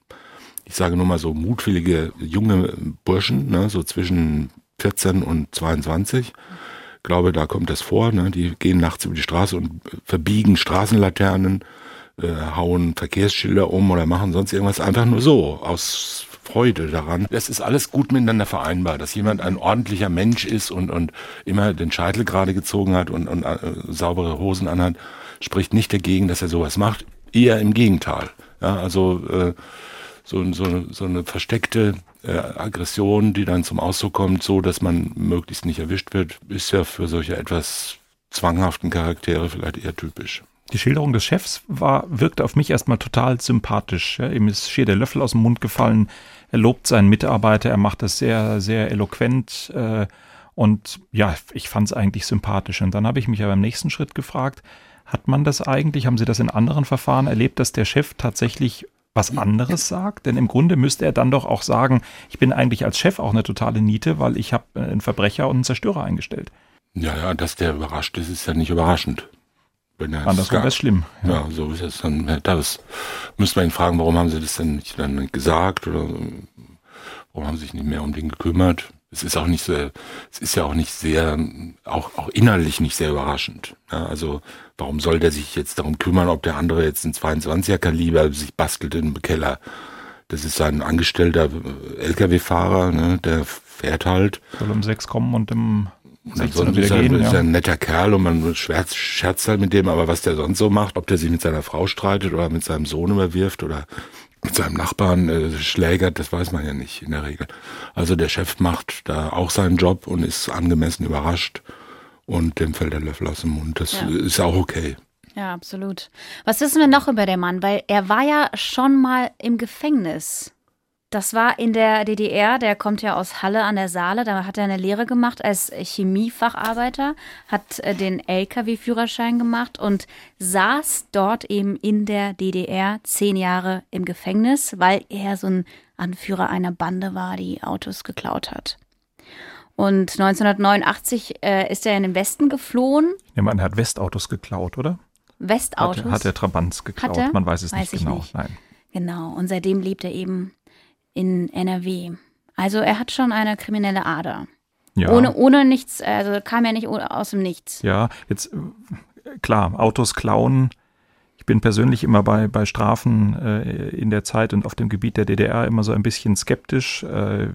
[0.64, 6.32] Ich sage nur mal so mutwillige junge Burschen, ne, so zwischen 14 und 22
[7.02, 8.12] glaube, da kommt das vor.
[8.12, 8.30] Ne?
[8.30, 11.64] Die gehen nachts über die Straße und verbiegen Straßenlaternen,
[12.20, 17.26] äh, hauen Verkehrsschilder um oder machen sonst irgendwas einfach nur so aus Freude daran.
[17.30, 21.12] Das ist alles gut miteinander vereinbar, dass jemand ein ordentlicher Mensch ist und, und
[21.44, 24.96] immer den Scheitel gerade gezogen hat und, und äh, saubere Hosen anhat,
[25.40, 27.06] spricht nicht dagegen, dass er sowas macht.
[27.32, 28.28] Eher im Gegenteil.
[28.60, 29.54] Ja, also äh,
[30.24, 35.12] so, so, so eine versteckte äh, Aggression, die dann zum Ausdruck kommt, so dass man
[35.14, 37.96] möglichst nicht erwischt wird, ist ja für solche etwas
[38.30, 40.42] zwanghaften Charaktere vielleicht eher typisch.
[40.72, 44.18] Die Schilderung des Chefs war, wirkte auf mich erstmal total sympathisch.
[44.18, 46.08] Ja, ihm ist schier der Löffel aus dem Mund gefallen.
[46.50, 49.70] Er lobt seinen Mitarbeiter, er macht das sehr, sehr eloquent.
[49.74, 50.06] Äh,
[50.54, 52.80] und ja, ich fand es eigentlich sympathisch.
[52.80, 54.62] Und dann habe ich mich aber im nächsten Schritt gefragt,
[55.04, 58.86] hat man das eigentlich, haben Sie das in anderen Verfahren erlebt, dass der Chef tatsächlich
[59.14, 60.26] was anderes sagt?
[60.26, 63.30] Denn im Grunde müsste er dann doch auch sagen, ich bin eigentlich als Chef auch
[63.30, 66.50] eine totale Niete, weil ich habe einen Verbrecher und einen Zerstörer eingestellt.
[66.94, 69.28] Ja, ja, dass der überrascht ist, ist ja nicht überraschend.
[69.98, 71.04] Wenn er Andersrum wäre es schlimm.
[71.22, 71.30] Ja.
[71.30, 71.46] ja.
[71.50, 72.40] so ist es dann.
[72.42, 72.80] Das
[73.36, 76.08] müsste man ihn fragen, warum haben sie das denn nicht dann gesagt oder
[77.32, 78.92] warum haben sie sich nicht mehr um den gekümmert?
[79.12, 79.74] Es ist auch nicht so,
[80.30, 81.38] es ist ja auch nicht sehr,
[81.84, 83.76] auch, auch innerlich nicht sehr überraschend.
[83.90, 84.40] Ja, also
[84.78, 88.54] warum soll der sich jetzt darum kümmern, ob der andere jetzt ein 22er Kaliber sich
[88.54, 89.60] bastelt im Keller?
[90.28, 91.50] Das ist ein angestellter
[91.98, 94.40] LKW-Fahrer, ne, der fährt halt.
[94.58, 95.88] Soll um sechs kommen und im
[96.24, 97.40] und ansonsten ist er, gehen, ist ja.
[97.40, 100.70] ein netter Kerl und man scherzt, scherzt halt mit dem, aber was der sonst so
[100.70, 103.86] macht, ob der sich mit seiner Frau streitet oder mit seinem Sohn überwirft oder
[104.42, 107.46] mit seinem Nachbarn äh, schlägert, das weiß man ja nicht in der Regel.
[107.94, 111.62] Also der Chef macht da auch seinen Job und ist angemessen überrascht
[112.26, 113.80] und dem fällt der Löffel aus dem Mund.
[113.80, 114.08] Das ja.
[114.08, 114.96] ist auch okay.
[115.34, 116.10] Ja, absolut.
[116.44, 117.62] Was wissen wir noch über den Mann?
[117.62, 120.52] Weil er war ja schon mal im Gefängnis.
[121.12, 124.56] Das war in der DDR, der kommt ja aus Halle an der Saale, da hat
[124.56, 127.14] er eine Lehre gemacht als Chemiefacharbeiter,
[127.48, 130.06] hat äh, den LKW-Führerschein gemacht und
[130.38, 135.66] saß dort eben in der DDR zehn Jahre im Gefängnis, weil er so ein
[135.98, 138.78] Anführer einer Bande war, die Autos geklaut hat.
[139.76, 143.12] Und 1989 äh, ist er in den Westen geflohen.
[143.34, 144.98] Ja, man hat Westautos geklaut, oder?
[145.38, 146.04] Westautos?
[146.04, 147.34] Hat, hat er Trabants geklaut?
[147.34, 148.16] Man weiß es weiß nicht genau.
[148.16, 148.34] Nicht.
[148.34, 148.56] Nein.
[148.94, 149.34] Genau.
[149.34, 150.52] Und seitdem lebt er eben
[151.14, 152.12] in NRW.
[152.56, 154.46] Also er hat schon eine kriminelle Ader.
[154.94, 155.10] Ja.
[155.10, 157.80] Ohne, ohne nichts, also kam er nicht aus dem Nichts.
[157.82, 158.50] Ja, jetzt
[159.40, 160.70] klar, Autos klauen.
[161.38, 165.16] Ich bin persönlich immer bei, bei Strafen äh, in der Zeit und auf dem Gebiet
[165.16, 167.02] der DDR immer so ein bisschen skeptisch.
[167.02, 167.48] Äh,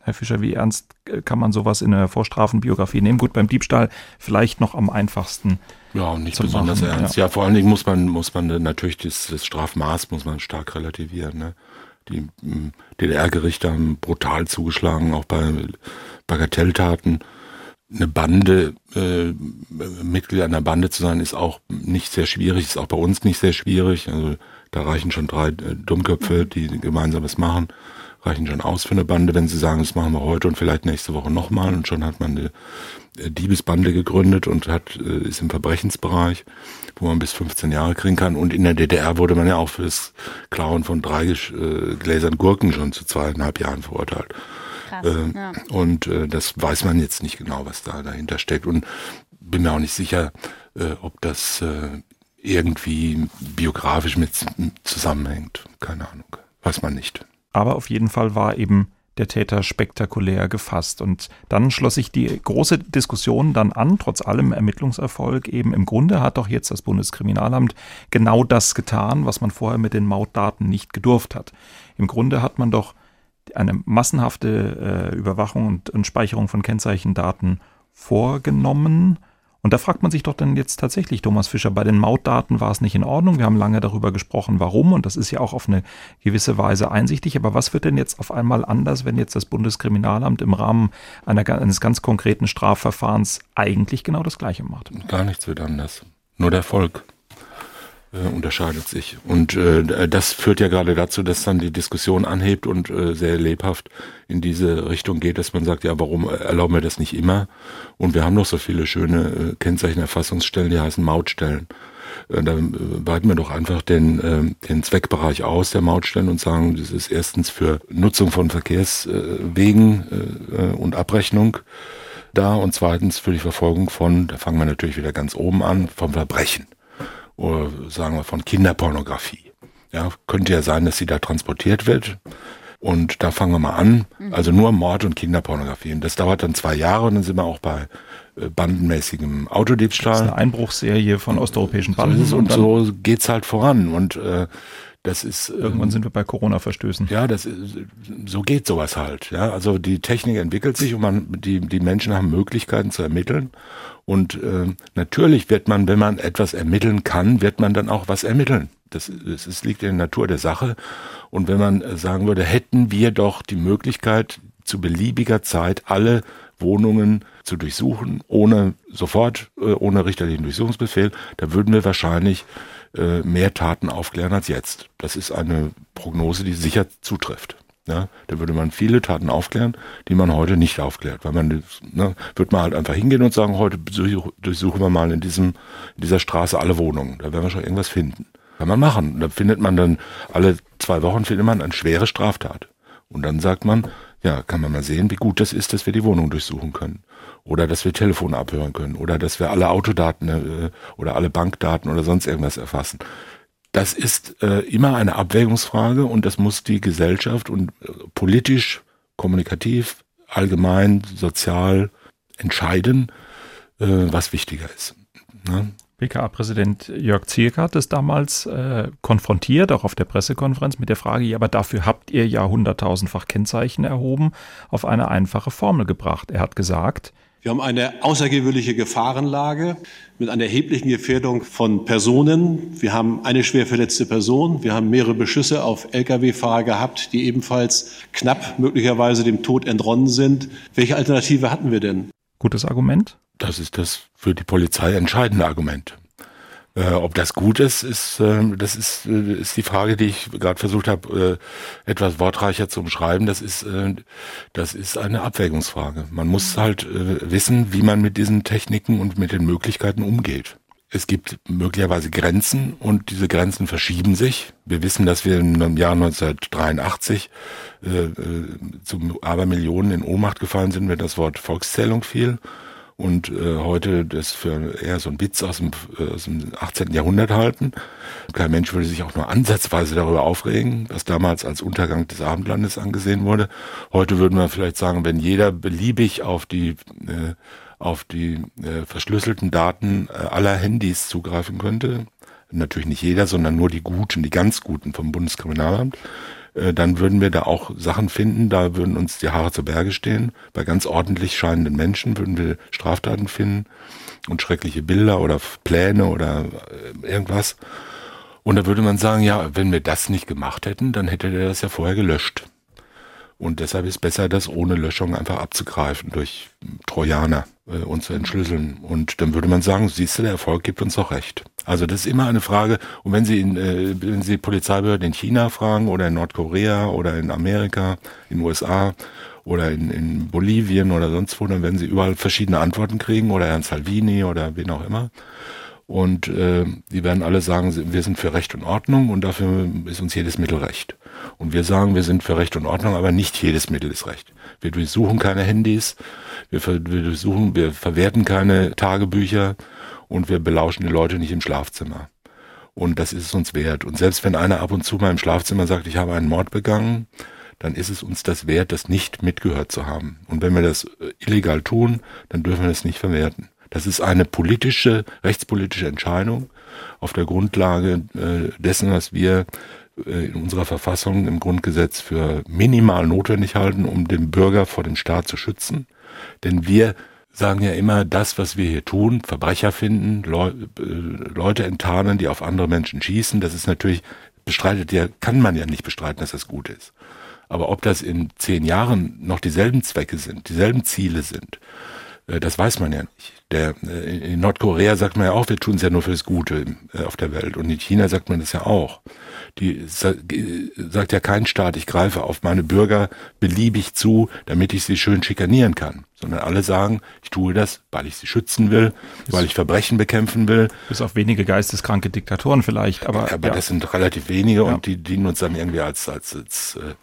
[0.00, 3.16] Herr Fischer, wie ernst kann man sowas in einer Vorstrafenbiografie nehmen?
[3.16, 5.58] Gut, beim Diebstahl vielleicht noch am einfachsten.
[5.94, 7.00] Ja, und nicht besonders machen.
[7.00, 7.16] ernst.
[7.16, 7.24] Ja.
[7.24, 7.28] ja.
[7.30, 11.38] vor allen Dingen muss man, muss man natürlich das, das Strafmaß muss man stark relativieren.
[11.38, 11.54] Ne?
[12.08, 15.52] Die hm, DDR-Gerichte haben brutal zugeschlagen, auch bei
[16.26, 17.20] Bagatelltaten.
[17.94, 19.32] Eine Bande, äh,
[20.02, 23.38] Mitglied einer Bande zu sein, ist auch nicht sehr schwierig, ist auch bei uns nicht
[23.38, 24.08] sehr schwierig.
[24.08, 24.36] Also
[24.70, 27.68] da reichen schon drei äh, Dummköpfe, die gemeinsam was machen,
[28.22, 30.86] reichen schon aus für eine Bande, wenn sie sagen, das machen wir heute und vielleicht
[30.86, 32.50] nächste Woche nochmal und schon hat man eine
[33.18, 36.44] äh, Diebesbande gegründet und hat, äh, ist im Verbrechensbereich
[37.00, 38.36] wo man bis 15 Jahre kriegen kann.
[38.36, 40.12] Und in der DDR wurde man ja auch für das
[40.50, 44.34] Klauen von drei äh, Gläsern Gurken schon zu zweieinhalb Jahren verurteilt.
[44.88, 45.52] Krass, äh, ja.
[45.70, 48.66] Und äh, das weiß man jetzt nicht genau, was da dahinter steckt.
[48.66, 48.86] Und
[49.40, 50.32] bin mir auch nicht sicher,
[50.74, 51.64] äh, ob das
[52.40, 54.30] irgendwie biografisch mit
[54.84, 55.64] zusammenhängt.
[55.80, 56.36] Keine Ahnung.
[56.62, 57.24] Weiß man nicht.
[57.58, 58.86] Aber auf jeden Fall war eben
[59.16, 61.02] der Täter spektakulär gefasst.
[61.02, 66.20] Und dann schloss sich die große Diskussion dann an, trotz allem Ermittlungserfolg, eben im Grunde
[66.20, 67.74] hat doch jetzt das Bundeskriminalamt
[68.12, 71.52] genau das getan, was man vorher mit den Mautdaten nicht gedurft hat.
[71.96, 72.94] Im Grunde hat man doch
[73.56, 77.58] eine massenhafte äh, Überwachung und, und Speicherung von Kennzeichendaten
[77.92, 79.18] vorgenommen
[79.60, 82.70] Und da fragt man sich doch dann jetzt tatsächlich, Thomas Fischer, bei den Mautdaten war
[82.70, 83.38] es nicht in Ordnung.
[83.38, 84.92] Wir haben lange darüber gesprochen, warum.
[84.92, 85.82] Und das ist ja auch auf eine
[86.22, 87.36] gewisse Weise einsichtig.
[87.36, 90.90] Aber was wird denn jetzt auf einmal anders, wenn jetzt das Bundeskriminalamt im Rahmen
[91.26, 94.90] einer, eines ganz konkreten Strafverfahrens eigentlich genau das Gleiche macht?
[95.08, 96.06] Gar nichts wird anders.
[96.36, 97.04] Nur der Volk
[98.12, 99.18] äh, unterscheidet sich.
[99.26, 103.36] Und äh, das führt ja gerade dazu, dass dann die Diskussion anhebt und äh, sehr
[103.36, 103.90] lebhaft
[104.28, 107.48] in diese Richtung geht, dass man sagt, ja, warum erlauben wir das nicht immer?
[107.96, 111.66] Und wir haben noch so viele schöne äh, Kennzeichenerfassungsstellen, die heißen Mautstellen.
[112.28, 116.76] Äh, da weiten wir doch einfach den, äh, den Zweckbereich aus der Mautstellen und sagen,
[116.76, 120.04] das ist erstens für Nutzung von Verkehrswegen
[120.56, 121.58] äh, und Abrechnung
[122.34, 125.88] da und zweitens für die Verfolgung von, da fangen wir natürlich wieder ganz oben an,
[125.88, 126.66] vom Verbrechen
[127.38, 129.52] oder sagen wir von Kinderpornografie.
[129.92, 132.18] Ja, könnte ja sein, dass sie da transportiert wird.
[132.80, 134.04] Und da fangen wir mal an.
[134.18, 134.34] Mhm.
[134.34, 135.92] Also nur Mord und Kinderpornografie.
[135.92, 137.88] Und das dauert dann zwei Jahre und dann sind wir auch bei
[138.36, 140.12] äh, bandenmäßigem Autodiebstahl.
[140.12, 142.24] Das ist eine Einbruchsserie von osteuropäischen Banden.
[142.24, 143.94] So und, und so geht's halt voran.
[143.94, 144.46] Und äh,
[145.04, 147.08] das ist irgendwann sind wir bei Corona-Verstößen.
[147.08, 147.78] Ja, das ist,
[148.26, 149.30] so geht sowas halt.
[149.30, 153.50] Ja, also die Technik entwickelt sich und man die die Menschen haben Möglichkeiten zu ermitteln
[154.08, 158.24] und äh, natürlich wird man, wenn man etwas ermitteln kann, wird man dann auch was
[158.24, 158.70] ermitteln.
[158.88, 160.76] Das, das, das liegt in der Natur der Sache.
[161.28, 166.22] Und wenn man äh, sagen würde, hätten wir doch die Möglichkeit, zu beliebiger Zeit alle
[166.58, 172.46] Wohnungen zu durchsuchen, ohne sofort, äh, ohne richterlichen Durchsuchungsbefehl, da würden wir wahrscheinlich
[172.96, 174.88] äh, mehr Taten aufklären als jetzt.
[174.98, 177.56] Das ist eine Prognose, die sicher zutrifft.
[177.86, 179.74] Ja, da würde man viele Taten aufklären,
[180.08, 181.24] die man heute nicht aufklärt.
[181.24, 185.20] Weil man, ne, wird man halt einfach hingehen und sagen, heute durchsuchen wir mal in
[185.20, 185.54] diesem,
[185.96, 187.16] in dieser Straße alle Wohnungen.
[187.18, 188.26] Da werden wir schon irgendwas finden.
[188.58, 189.20] Kann man machen.
[189.20, 189.98] Da findet man dann,
[190.32, 192.68] alle zwei Wochen findet man eine schwere Straftat.
[193.08, 193.86] Und dann sagt man,
[194.22, 197.02] ja, kann man mal sehen, wie gut das ist, dass wir die Wohnung durchsuchen können.
[197.48, 198.94] Oder dass wir Telefone abhören können.
[198.94, 202.98] Oder dass wir alle Autodaten äh, oder alle Bankdaten oder sonst irgendwas erfassen.
[203.72, 208.82] Das ist äh, immer eine Abwägungsfrage und das muss die Gesellschaft und äh, politisch,
[209.16, 211.90] kommunikativ, allgemein, sozial
[212.36, 213.10] entscheiden,
[213.78, 214.94] äh, was wichtiger ist.
[215.48, 215.72] Ne?
[215.98, 221.24] BKA-Präsident Jörg Zierk hat es damals äh, konfrontiert, auch auf der Pressekonferenz, mit der Frage,
[221.24, 224.32] ja, aber dafür habt ihr ja hunderttausendfach Kennzeichen erhoben,
[224.68, 226.30] auf eine einfache Formel gebracht.
[226.30, 227.12] Er hat gesagt,
[227.42, 229.76] wir haben eine außergewöhnliche Gefahrenlage
[230.18, 232.80] mit einer erheblichen Gefährdung von Personen.
[232.80, 234.64] Wir haben eine schwer verletzte Person.
[234.64, 240.48] Wir haben mehrere Beschüsse auf Lkw-Fahrer gehabt, die ebenfalls knapp möglicherweise dem Tod entronnen sind.
[240.74, 242.10] Welche Alternative hatten wir denn?
[242.40, 243.16] Gutes Argument?
[243.38, 245.96] Das ist das für die Polizei entscheidende Argument.
[246.78, 250.30] Äh, ob das gut ist, ist äh, das ist, äh, ist die Frage, die ich
[250.30, 251.38] gerade versucht habe,
[251.86, 253.26] äh, etwas wortreicher zu umschreiben.
[253.26, 253.96] Das ist, äh,
[254.52, 256.04] das ist eine Abwägungsfrage.
[256.12, 260.56] Man muss halt äh, wissen, wie man mit diesen Techniken und mit den Möglichkeiten umgeht.
[260.88, 264.52] Es gibt möglicherweise Grenzen und diese Grenzen verschieben sich.
[264.64, 267.28] Wir wissen, dass wir im Jahr 1983
[267.82, 268.12] äh, äh,
[268.84, 272.38] zu Abermillionen in Ohnmacht gefallen sind, wenn das Wort Volkszählung fiel
[272.98, 276.92] und äh, heute das für eher so ein Witz aus dem, äh, aus dem 18.
[276.92, 277.70] Jahrhundert halten.
[278.32, 282.76] Kein Mensch würde sich auch nur ansatzweise darüber aufregen, was damals als Untergang des Abendlandes
[282.76, 283.48] angesehen wurde.
[283.92, 286.70] Heute würden wir vielleicht sagen, wenn jeder beliebig auf die
[287.06, 287.34] äh,
[287.78, 292.06] auf die äh, verschlüsselten Daten äh, aller Handys zugreifen könnte,
[292.50, 295.96] natürlich nicht jeder, sondern nur die Guten, die ganz Guten vom Bundeskriminalamt,
[296.58, 299.92] äh, dann würden wir da auch Sachen finden, da würden uns die Haare zu Berge
[299.92, 300.32] stehen.
[300.52, 303.66] Bei ganz ordentlich scheinenden Menschen würden wir Straftaten finden
[304.28, 306.46] und schreckliche Bilder oder Pläne oder
[307.02, 307.56] äh, irgendwas.
[308.42, 311.48] Und da würde man sagen, ja, wenn wir das nicht gemacht hätten, dann hätte der
[311.48, 312.44] das ja vorher gelöscht.
[313.38, 316.50] Und deshalb ist besser, das ohne Löschung einfach abzugreifen durch
[316.86, 318.78] Trojaner äh, zu entschlüsseln.
[318.82, 321.44] Und dann würde man sagen, siehst du, der Erfolg gibt uns doch recht.
[321.64, 322.78] Also das ist immer eine Frage.
[323.02, 327.18] Und wenn Sie in, äh, wenn Sie Polizeibehörden in China fragen oder in Nordkorea oder
[327.18, 327.96] in Amerika,
[328.30, 328.94] in USA
[329.44, 333.46] oder in, in Bolivien oder sonst wo, dann werden Sie überall verschiedene Antworten kriegen oder
[333.46, 335.10] Herrn Salvini oder wen auch immer.
[335.88, 340.02] Und äh, die werden alle sagen, wir sind für Recht und Ordnung und dafür ist
[340.02, 340.96] uns jedes Mittel recht.
[341.38, 344.32] Und wir sagen, wir sind für Recht und Ordnung, aber nicht jedes Mittel ist recht.
[344.60, 345.96] Wir durchsuchen keine Handys,
[346.50, 349.56] wir, wir durchsuchen, wir verwerten keine Tagebücher
[350.08, 352.10] und wir belauschen die Leute nicht im Schlafzimmer.
[352.74, 353.84] Und das ist es uns wert.
[353.84, 356.50] Und selbst wenn einer ab und zu mal im Schlafzimmer sagt, ich habe einen Mord
[356.50, 357.08] begangen,
[357.58, 360.20] dann ist es uns das wert, das nicht mitgehört zu haben.
[360.28, 363.48] Und wenn wir das äh, illegal tun, dann dürfen wir das nicht verwerten.
[363.70, 366.50] Das ist eine politische, rechtspolitische Entscheidung
[367.00, 369.44] auf der Grundlage äh, dessen, was wir
[370.06, 375.28] in unserer Verfassung im Grundgesetz für minimal notwendig halten, um den Bürger vor dem Staat
[375.28, 375.86] zu schützen.
[376.44, 376.94] Denn wir
[377.32, 380.50] sagen ja immer, das, was wir hier tun, Verbrecher finden, äh,
[381.34, 384.02] Leute enttarnen, die auf andere Menschen schießen, das ist natürlich,
[384.44, 386.92] bestreitet ja, kann man ja nicht bestreiten, dass das gut ist.
[387.48, 391.58] Aber ob das in zehn Jahren noch dieselben Zwecke sind, dieselben Ziele sind,
[392.26, 393.32] äh, das weiß man ja nicht.
[393.50, 396.64] Der, äh, in Nordkorea sagt man ja auch, wir tun es ja nur fürs Gute
[396.92, 397.56] äh, auf der Welt.
[397.56, 399.00] Und in China sagt man das ja auch.
[399.60, 404.96] Die sagt ja kein Staat, ich greife auf meine Bürger beliebig zu, damit ich sie
[404.96, 406.04] schön schikanieren kann.
[406.14, 408.92] Sondern alle sagen, ich tue das, weil ich sie schützen will,
[409.28, 410.68] weil ich Verbrechen bekämpfen will.
[410.88, 413.32] Bis auf wenige geisteskranke Diktatoren vielleicht, aber.
[413.32, 413.54] Aber ja.
[413.54, 414.66] das sind relativ wenige ja.
[414.66, 416.94] und die dienen uns dann irgendwie als, als, als äh,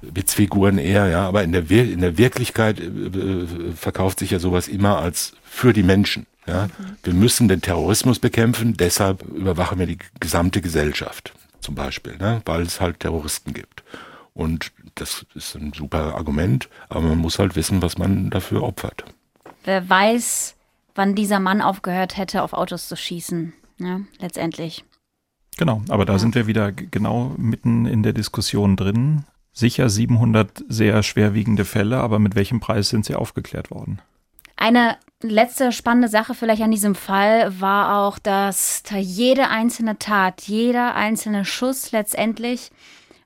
[0.00, 4.98] Witzfiguren eher, ja, aber in der, in der Wirklichkeit äh, verkauft sich ja sowas immer
[4.98, 6.26] als für die Menschen.
[6.46, 6.66] Ja.
[6.66, 6.96] Mhm.
[7.02, 12.62] Wir müssen den Terrorismus bekämpfen, deshalb überwachen wir die gesamte Gesellschaft, zum Beispiel, ne, weil
[12.62, 13.82] es halt Terroristen gibt.
[14.34, 19.04] Und das ist ein super Argument, aber man muss halt wissen, was man dafür opfert.
[19.64, 20.54] Wer weiß,
[20.94, 24.84] wann dieser Mann aufgehört hätte, auf Autos zu schießen, ja, letztendlich.
[25.56, 26.18] Genau, aber da ja.
[26.20, 29.24] sind wir wieder genau mitten in der Diskussion drin
[29.58, 34.00] sicher 700 sehr schwerwiegende Fälle, aber mit welchem Preis sind sie aufgeklärt worden?
[34.60, 40.96] Eine letzte spannende Sache vielleicht an diesem Fall war auch, dass jede einzelne Tat, jeder
[40.96, 42.72] einzelne Schuss letztendlich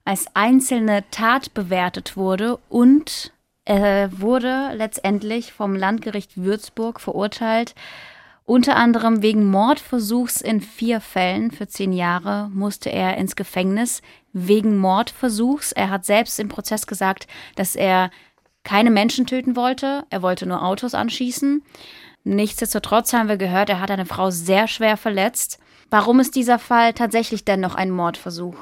[0.04, 3.32] als einzelne Tat bewertet wurde und
[3.64, 7.74] er wurde letztendlich vom Landgericht Würzburg verurteilt,
[8.44, 14.02] unter anderem wegen Mordversuchs in vier Fällen für zehn Jahre musste er ins Gefängnis
[14.34, 15.72] wegen Mordversuchs.
[15.72, 18.10] Er hat selbst im Prozess gesagt, dass er
[18.64, 20.04] keine Menschen töten wollte.
[20.10, 21.62] Er wollte nur Autos anschießen.
[22.24, 25.58] Nichtsdestotrotz haben wir gehört, er hat eine Frau sehr schwer verletzt.
[25.92, 28.56] Warum ist dieser Fall tatsächlich denn noch ein Mordversuch?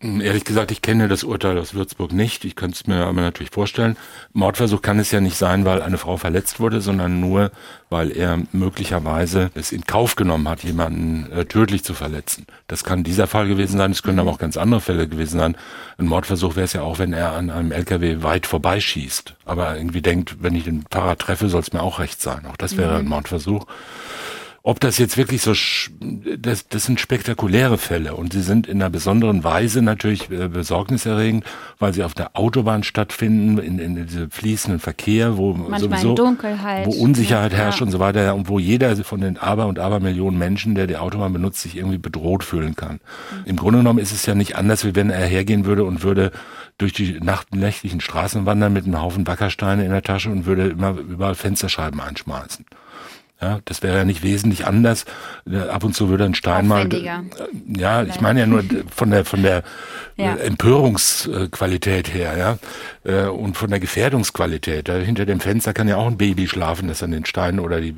[0.00, 2.44] Ehrlich gesagt, ich kenne das Urteil aus Würzburg nicht.
[2.44, 3.96] Ich könnte es mir aber natürlich vorstellen.
[4.32, 7.52] Mordversuch kann es ja nicht sein, weil eine Frau verletzt wurde, sondern nur,
[7.90, 12.44] weil er möglicherweise es in Kauf genommen hat, jemanden äh, tödlich zu verletzen.
[12.66, 13.92] Das kann dieser Fall gewesen sein.
[13.92, 15.56] Es können aber auch ganz andere Fälle gewesen sein.
[15.96, 19.36] Ein Mordversuch wäre es ja auch, wenn er an einem LKW weit vorbeischießt.
[19.44, 22.46] Aber irgendwie denkt, wenn ich den Fahrer treffe, soll es mir auch recht sein.
[22.46, 22.98] Auch das wäre mhm.
[22.98, 23.64] ein Mordversuch.
[24.68, 25.54] Ob das jetzt wirklich so,
[26.38, 31.46] das, das sind spektakuläre Fälle und sie sind in einer besonderen Weise natürlich äh, besorgniserregend,
[31.78, 36.84] weil sie auf der Autobahn stattfinden, in, in diesem fließenden Verkehr, wo Manchmal sowieso, Dunkelheit.
[36.84, 37.60] wo Unsicherheit ja.
[37.60, 40.98] herrscht und so weiter und wo jeder von den Aber und Abermillionen Menschen, der die
[40.98, 43.00] Autobahn benutzt, sich irgendwie bedroht fühlen kann.
[43.30, 43.46] Mhm.
[43.46, 46.30] Im Grunde genommen ist es ja nicht anders, wie wenn er hergehen würde und würde
[46.76, 47.18] durch die
[47.54, 52.02] nächtlichen Straßen wandern mit einem Haufen Wackersteine in der Tasche und würde immer überall Fensterscheiben
[52.02, 52.66] einschmeißen.
[53.40, 55.04] Ja, das wäre ja nicht wesentlich anders.
[55.70, 56.88] Ab und zu würde ein Stein mal.
[57.68, 58.64] Ja, ich meine ja nur
[58.94, 59.62] von der von der
[60.16, 60.34] ja.
[60.34, 62.58] Empörungsqualität her, ja,
[63.08, 64.88] äh, und von der Gefährdungsqualität.
[64.88, 67.94] Hinter dem Fenster kann ja auch ein Baby schlafen, das an den Stein oder die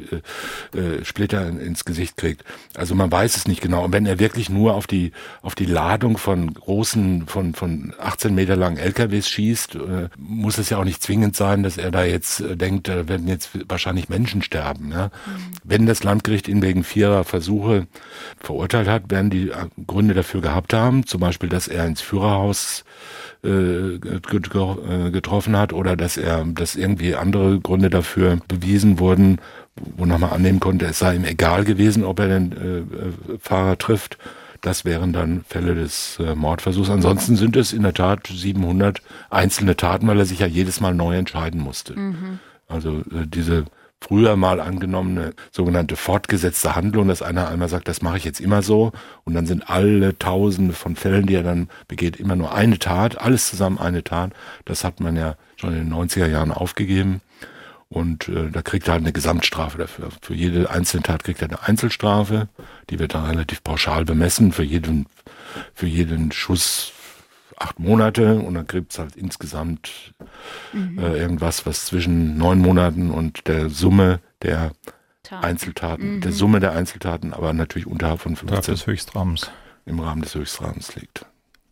[0.72, 2.44] äh, äh, Splitter ins Gesicht kriegt.
[2.76, 3.84] Also man weiß es nicht genau.
[3.84, 8.34] Und wenn er wirklich nur auf die auf die Ladung von großen von von 18
[8.34, 9.78] Meter langen LKWs schießt,
[10.16, 13.50] muss es ja auch nicht zwingend sein, dass er da jetzt denkt, da werden jetzt
[13.68, 14.92] wahrscheinlich Menschen sterben.
[14.92, 15.10] Ja.
[15.64, 17.88] Wenn das Landgericht ihn wegen vierer Versuche
[18.38, 19.50] verurteilt hat, werden die
[19.86, 22.84] Gründe dafür gehabt haben, zum Beispiel, dass er ins Führerhaus
[23.42, 23.98] äh,
[25.08, 29.38] getroffen hat oder dass er, dass irgendwie andere Gründe dafür bewiesen wurden,
[29.96, 34.18] wonach man annehmen konnte, es sei ihm egal gewesen, ob er den äh, Fahrer trifft.
[34.60, 36.90] Das wären dann Fälle des äh, Mordversuchs.
[36.90, 40.94] Ansonsten sind es in der Tat 700 einzelne Taten, weil er sich ja jedes Mal
[40.94, 41.98] neu entscheiden musste.
[41.98, 42.40] Mhm.
[42.68, 43.64] Also äh, diese
[44.02, 48.62] früher mal angenommene sogenannte fortgesetzte Handlung, dass einer einmal sagt, das mache ich jetzt immer
[48.62, 48.92] so
[49.24, 53.20] und dann sind alle Tausende von Fällen, die er dann begeht, immer nur eine Tat,
[53.20, 54.32] alles zusammen eine Tat.
[54.64, 57.20] Das hat man ja schon in den 90er Jahren aufgegeben
[57.88, 60.08] und äh, da kriegt er halt eine Gesamtstrafe dafür.
[60.22, 62.48] Für jede einzelne Tat kriegt er eine Einzelstrafe,
[62.88, 65.06] die wird dann relativ pauschal bemessen, für jeden,
[65.74, 66.92] für jeden Schuss
[67.60, 70.14] acht Monate und dann gibt es halt insgesamt
[70.72, 70.98] mhm.
[70.98, 74.72] äh, irgendwas, was zwischen neun Monaten und der Summe der
[75.22, 75.44] Tat.
[75.44, 76.20] Einzeltaten, mhm.
[76.22, 79.50] der Summe der Einzeltaten, aber natürlich unterhalb von 15 des Höchstrahmens.
[79.84, 81.26] im Rahmen des Höchstrahmens liegt.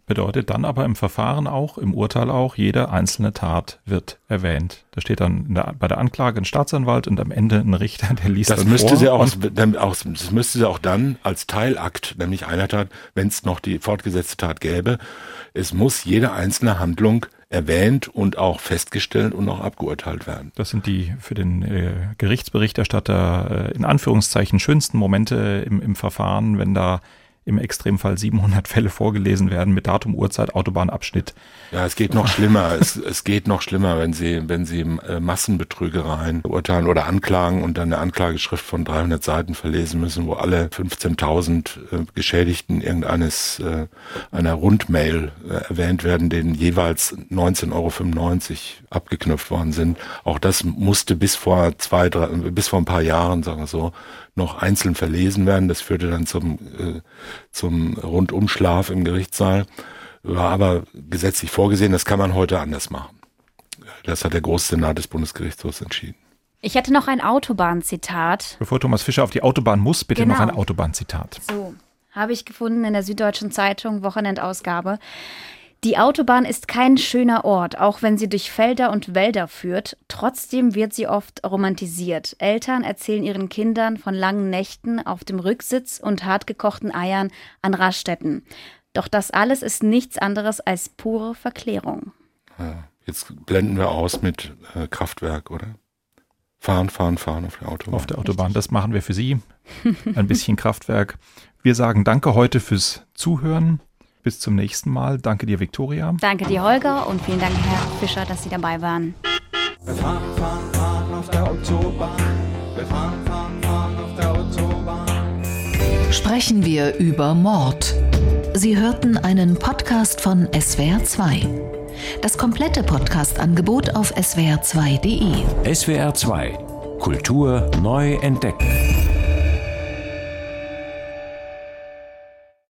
[0.09, 4.85] Bedeutet dann aber im Verfahren auch, im Urteil auch, jede einzelne Tat wird erwähnt.
[4.93, 8.31] Da steht dann der, bei der Anklage ein Staatsanwalt und am Ende ein Richter, der
[8.31, 8.97] liest das dann müsste vor.
[8.97, 13.45] Sie auch, auch, das müsste sie auch dann als Teilakt, nämlich einer Tat, wenn es
[13.45, 14.97] noch die fortgesetzte Tat gäbe,
[15.53, 20.53] es muss jede einzelne Handlung erwähnt und auch festgestellt und auch abgeurteilt werden.
[20.55, 26.59] Das sind die für den äh, Gerichtsberichterstatter äh, in Anführungszeichen schönsten Momente im, im Verfahren,
[26.59, 27.03] wenn da
[27.49, 31.35] im Extremfall 700 Fälle vorgelesen werden mit Datum, Uhrzeit, Autobahnabschnitt.
[31.73, 32.77] Ja, es geht noch schlimmer.
[32.81, 37.79] es, es geht noch schlimmer, wenn Sie, wenn Sie äh, Massenbetrügereien urteilen oder anklagen und
[37.79, 43.87] dann eine Anklageschrift von 300 Seiten verlesen müssen, wo alle 15.000 äh, Geschädigten irgendeines äh,
[44.31, 47.91] einer Rundmail äh, erwähnt werden, denen jeweils 19,95 Euro
[48.91, 49.99] abgeknüpft worden sind.
[50.25, 53.93] Auch das musste bis vor zwei, drei, bis vor ein paar Jahren, sagen wir so,
[54.35, 55.69] noch einzeln verlesen werden.
[55.69, 57.01] Das führte dann zum, äh,
[57.51, 59.67] zum Rundumschlaf im Gerichtssaal.
[60.23, 63.19] War aber gesetzlich vorgesehen, das kann man heute anders machen.
[64.05, 66.15] Das hat der Großsenat des Bundesgerichtshofs entschieden.
[66.61, 68.57] Ich hätte noch ein Autobahnzitat.
[68.59, 70.35] Bevor Thomas Fischer auf die Autobahn muss, bitte Genau.
[70.35, 71.41] noch ein Autobahnzitat.
[71.49, 71.75] So,
[72.11, 74.99] habe ich gefunden in der Süddeutschen Zeitung, Wochenendausgabe.
[75.85, 79.97] Die Autobahn ist kein schöner Ort, auch wenn sie durch Felder und Wälder führt.
[80.09, 82.35] Trotzdem wird sie oft romantisiert.
[82.41, 87.31] Eltern erzählen ihren Kindern von langen Nächten auf dem Rücksitz und hartgekochten Eiern
[87.63, 88.45] an Raststätten.
[88.93, 92.13] Doch das alles ist nichts anderes als pure Verklärung.
[93.07, 95.77] Jetzt blenden wir aus mit äh, Kraftwerk, oder?
[96.59, 97.95] Fahren, fahren, fahren auf der Autobahn.
[97.95, 99.39] Auf der Autobahn, das machen wir für Sie.
[100.17, 101.19] Ein bisschen Kraftwerk.
[101.63, 103.81] Wir sagen danke heute fürs Zuhören.
[104.23, 105.19] Bis zum nächsten Mal.
[105.19, 106.15] Danke dir, Viktoria.
[106.21, 109.15] Danke dir, Holger, und vielen Dank, Herr Fischer, dass Sie dabei waren.
[109.85, 112.11] Wir fahren, fahren, fahren auf der Autobahn.
[112.75, 116.13] Wir fahren, fahren, fahren auf der Autobahn.
[116.13, 117.95] Sprechen wir über Mord.
[118.55, 121.47] Sie hörten einen Podcast von SWR2.
[122.23, 125.75] Das komplette Podcast-Angebot auf swr2.de.
[125.75, 126.59] SWR 2
[126.99, 128.67] Kultur neu entdecken.